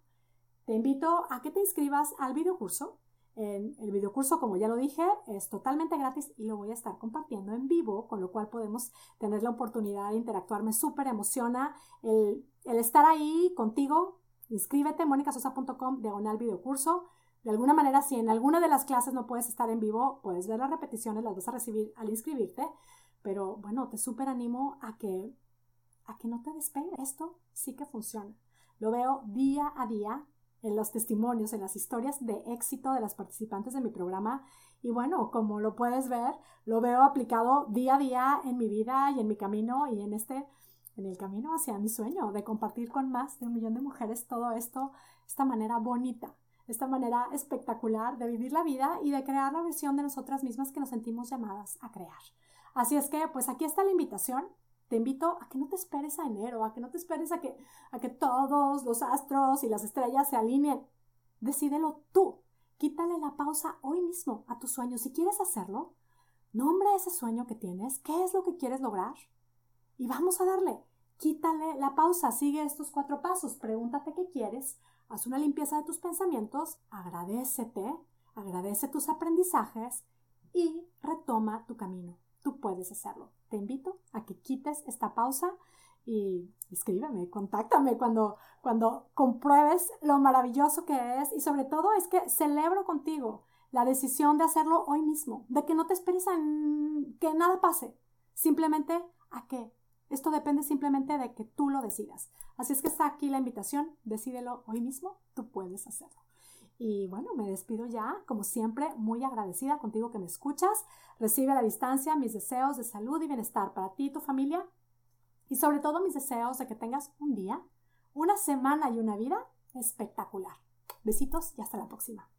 Te 0.63 0.75
invito 0.75 1.25
a 1.29 1.41
que 1.41 1.51
te 1.51 1.59
inscribas 1.59 2.15
al 2.17 2.33
videocurso. 2.33 2.99
En 3.35 3.75
el 3.79 3.91
videocurso, 3.91 4.39
como 4.39 4.57
ya 4.57 4.67
lo 4.67 4.75
dije, 4.75 5.03
es 5.27 5.49
totalmente 5.49 5.97
gratis 5.97 6.31
y 6.35 6.45
lo 6.45 6.57
voy 6.57 6.71
a 6.71 6.73
estar 6.73 6.97
compartiendo 6.97 7.53
en 7.53 7.67
vivo, 7.67 8.07
con 8.07 8.19
lo 8.19 8.31
cual 8.31 8.49
podemos 8.49 8.91
tener 9.17 9.43
la 9.43 9.51
oportunidad 9.51 10.09
de 10.11 10.17
interactuar. 10.17 10.63
Me 10.63 10.73
súper 10.73 11.07
emociona 11.07 11.73
el, 12.01 12.45
el 12.65 12.77
estar 12.77 13.05
ahí 13.05 13.53
contigo. 13.55 14.19
Inscríbete, 14.49 15.05
monicasosa.com, 15.05 16.01
diagonal 16.01 16.37
videocurso. 16.37 17.05
De 17.43 17.51
alguna 17.51 17.73
manera, 17.73 18.01
si 18.01 18.15
en 18.15 18.29
alguna 18.29 18.59
de 18.59 18.67
las 18.67 18.83
clases 18.83 19.13
no 19.13 19.25
puedes 19.25 19.47
estar 19.47 19.69
en 19.69 19.79
vivo, 19.79 20.19
puedes 20.21 20.47
ver 20.47 20.59
las 20.59 20.69
repeticiones, 20.69 21.23
las 21.23 21.35
vas 21.35 21.47
a 21.47 21.51
recibir 21.51 21.93
al 21.95 22.09
inscribirte, 22.09 22.67
pero 23.21 23.55
bueno, 23.57 23.87
te 23.87 23.97
súper 23.97 24.27
animo 24.27 24.77
a 24.81 24.97
que, 24.97 25.33
a 26.05 26.17
que 26.17 26.27
no 26.27 26.41
te 26.41 26.51
despegues. 26.51 26.99
Esto 26.99 27.39
sí 27.53 27.75
que 27.75 27.85
funciona. 27.85 28.35
Lo 28.79 28.91
veo 28.91 29.21
día 29.27 29.71
a 29.75 29.87
día 29.87 30.25
en 30.61 30.75
los 30.75 30.91
testimonios, 30.91 31.53
en 31.53 31.61
las 31.61 31.75
historias 31.75 32.25
de 32.25 32.41
éxito 32.47 32.93
de 32.93 33.01
las 33.01 33.15
participantes 33.15 33.73
de 33.73 33.81
mi 33.81 33.89
programa. 33.89 34.45
Y 34.81 34.91
bueno, 34.91 35.31
como 35.31 35.59
lo 35.59 35.75
puedes 35.75 36.09
ver, 36.09 36.33
lo 36.65 36.81
veo 36.81 37.03
aplicado 37.03 37.65
día 37.69 37.95
a 37.95 37.99
día 37.99 38.41
en 38.45 38.57
mi 38.57 38.67
vida 38.67 39.11
y 39.15 39.19
en 39.19 39.27
mi 39.27 39.35
camino 39.35 39.87
y 39.87 40.01
en 40.01 40.13
este, 40.13 40.47
en 40.97 41.05
el 41.05 41.17
camino 41.17 41.53
hacia 41.55 41.77
mi 41.77 41.89
sueño 41.89 42.31
de 42.31 42.43
compartir 42.43 42.89
con 42.89 43.11
más 43.11 43.39
de 43.39 43.47
un 43.47 43.53
millón 43.53 43.73
de 43.73 43.81
mujeres 43.81 44.27
todo 44.27 44.51
esto, 44.51 44.91
esta 45.25 45.45
manera 45.45 45.77
bonita 45.77 46.35
esta 46.69 46.87
manera 46.87 47.27
espectacular 47.33 48.17
de 48.17 48.27
vivir 48.27 48.51
la 48.51 48.63
vida 48.63 48.99
y 49.03 49.11
de 49.11 49.23
crear 49.23 49.51
la 49.51 49.61
versión 49.61 49.95
de 49.95 50.03
nosotras 50.03 50.43
mismas 50.43 50.71
que 50.71 50.79
nos 50.79 50.89
sentimos 50.89 51.29
llamadas 51.29 51.77
a 51.81 51.91
crear. 51.91 52.21
Así 52.75 52.95
es 52.95 53.09
que, 53.09 53.27
pues 53.33 53.49
aquí 53.49 53.65
está 53.65 53.83
la 53.83 53.91
invitación. 53.91 54.45
Te 54.89 54.97
invito 54.97 55.37
a 55.39 55.47
que 55.47 55.57
no 55.57 55.69
te 55.69 55.75
esperes 55.75 56.19
a 56.19 56.25
enero, 56.25 56.65
a 56.65 56.73
que 56.73 56.81
no 56.81 56.89
te 56.89 56.97
esperes 56.97 57.31
a 57.31 57.39
que, 57.39 57.55
a 57.91 57.99
que 57.99 58.09
todos 58.09 58.83
los 58.83 59.01
astros 59.01 59.63
y 59.63 59.69
las 59.69 59.83
estrellas 59.83 60.29
se 60.29 60.35
alineen. 60.35 60.85
Decídelo 61.39 62.03
tú. 62.11 62.41
Quítale 62.77 63.17
la 63.19 63.35
pausa 63.37 63.77
hoy 63.81 64.01
mismo 64.01 64.43
a 64.47 64.59
tu 64.59 64.67
sueño. 64.67 64.97
Si 64.97 65.11
quieres 65.13 65.39
hacerlo, 65.39 65.93
nombra 66.51 66.95
ese 66.95 67.11
sueño 67.11 67.45
que 67.45 67.55
tienes, 67.55 67.99
qué 67.99 68.23
es 68.23 68.33
lo 68.33 68.43
que 68.43 68.57
quieres 68.57 68.81
lograr 68.81 69.15
y 69.97 70.07
vamos 70.07 70.41
a 70.41 70.45
darle. 70.45 70.83
Quítale 71.17 71.75
la 71.75 71.95
pausa, 71.95 72.31
sigue 72.31 72.63
estos 72.63 72.91
cuatro 72.91 73.21
pasos, 73.21 73.55
pregúntate 73.55 74.13
qué 74.13 74.29
quieres, 74.29 74.77
Haz 75.09 75.25
una 75.25 75.39
limpieza 75.39 75.77
de 75.77 75.83
tus 75.83 75.97
pensamientos, 75.97 76.77
agradecete, 76.91 77.97
agradece 78.35 78.87
tus 78.87 79.09
aprendizajes 79.09 80.05
y 80.53 80.87
retoma 81.01 81.65
tu 81.65 81.75
camino. 81.77 82.19
Tú 82.43 82.59
puedes 82.59 82.91
hacerlo. 82.91 83.31
Te 83.49 83.57
invito 83.57 83.99
a 84.13 84.25
que 84.25 84.37
quites 84.39 84.83
esta 84.87 85.13
pausa 85.13 85.51
y 86.05 86.49
escríbeme, 86.71 87.29
contáctame 87.29 87.97
cuando, 87.97 88.37
cuando 88.61 89.09
compruebes 89.13 89.91
lo 90.01 90.17
maravilloso 90.19 90.85
que 90.85 91.21
es 91.21 91.31
y 91.33 91.41
sobre 91.41 91.65
todo 91.65 91.93
es 91.93 92.07
que 92.07 92.29
celebro 92.29 92.85
contigo 92.85 93.43
la 93.71 93.85
decisión 93.85 94.37
de 94.37 94.45
hacerlo 94.45 94.83
hoy 94.87 95.01
mismo, 95.01 95.45
de 95.49 95.65
que 95.65 95.75
no 95.75 95.85
te 95.85 95.93
esperes 95.93 96.27
a 96.27 96.31
que 97.19 97.33
nada 97.35 97.61
pase, 97.61 97.95
simplemente 98.33 98.99
a 99.29 99.47
que 99.47 99.71
esto 100.09 100.31
depende 100.31 100.63
simplemente 100.63 101.17
de 101.17 101.33
que 101.33 101.45
tú 101.45 101.69
lo 101.69 101.81
decidas. 101.81 102.31
Así 102.57 102.73
es 102.73 102.81
que 102.81 102.87
está 102.87 103.05
aquí 103.05 103.29
la 103.29 103.37
invitación, 103.37 103.95
decídelo 104.03 104.63
hoy 104.65 104.81
mismo, 104.81 105.19
tú 105.35 105.49
puedes 105.49 105.85
hacerlo. 105.85 106.19
Y 106.81 107.07
bueno, 107.07 107.35
me 107.35 107.49
despido 107.49 107.85
ya, 107.87 108.23
como 108.25 108.45
siempre, 108.45 108.89
muy 108.95 109.21
agradecida 109.25 109.79
contigo 109.79 110.11
que 110.11 110.17
me 110.17 110.25
escuchas. 110.25 110.85
Recibe 111.19 111.51
a 111.51 111.55
la 111.55 111.61
distancia 111.61 112.15
mis 112.15 112.31
deseos 112.31 112.77
de 112.77 112.85
salud 112.85 113.21
y 113.21 113.27
bienestar 113.27 113.73
para 113.73 113.93
ti 113.95 114.05
y 114.05 114.13
tu 114.13 114.21
familia. 114.21 114.65
Y 115.49 115.57
sobre 115.57 115.79
todo 115.79 115.99
mis 115.99 116.13
deseos 116.13 116.57
de 116.57 116.67
que 116.67 116.75
tengas 116.75 117.11
un 117.19 117.35
día, 117.35 117.61
una 118.13 118.37
semana 118.37 118.89
y 118.89 118.97
una 118.97 119.17
vida 119.17 119.45
espectacular. 119.73 120.55
Besitos 121.03 121.53
y 121.57 121.61
hasta 121.61 121.77
la 121.77 121.89
próxima. 121.89 122.29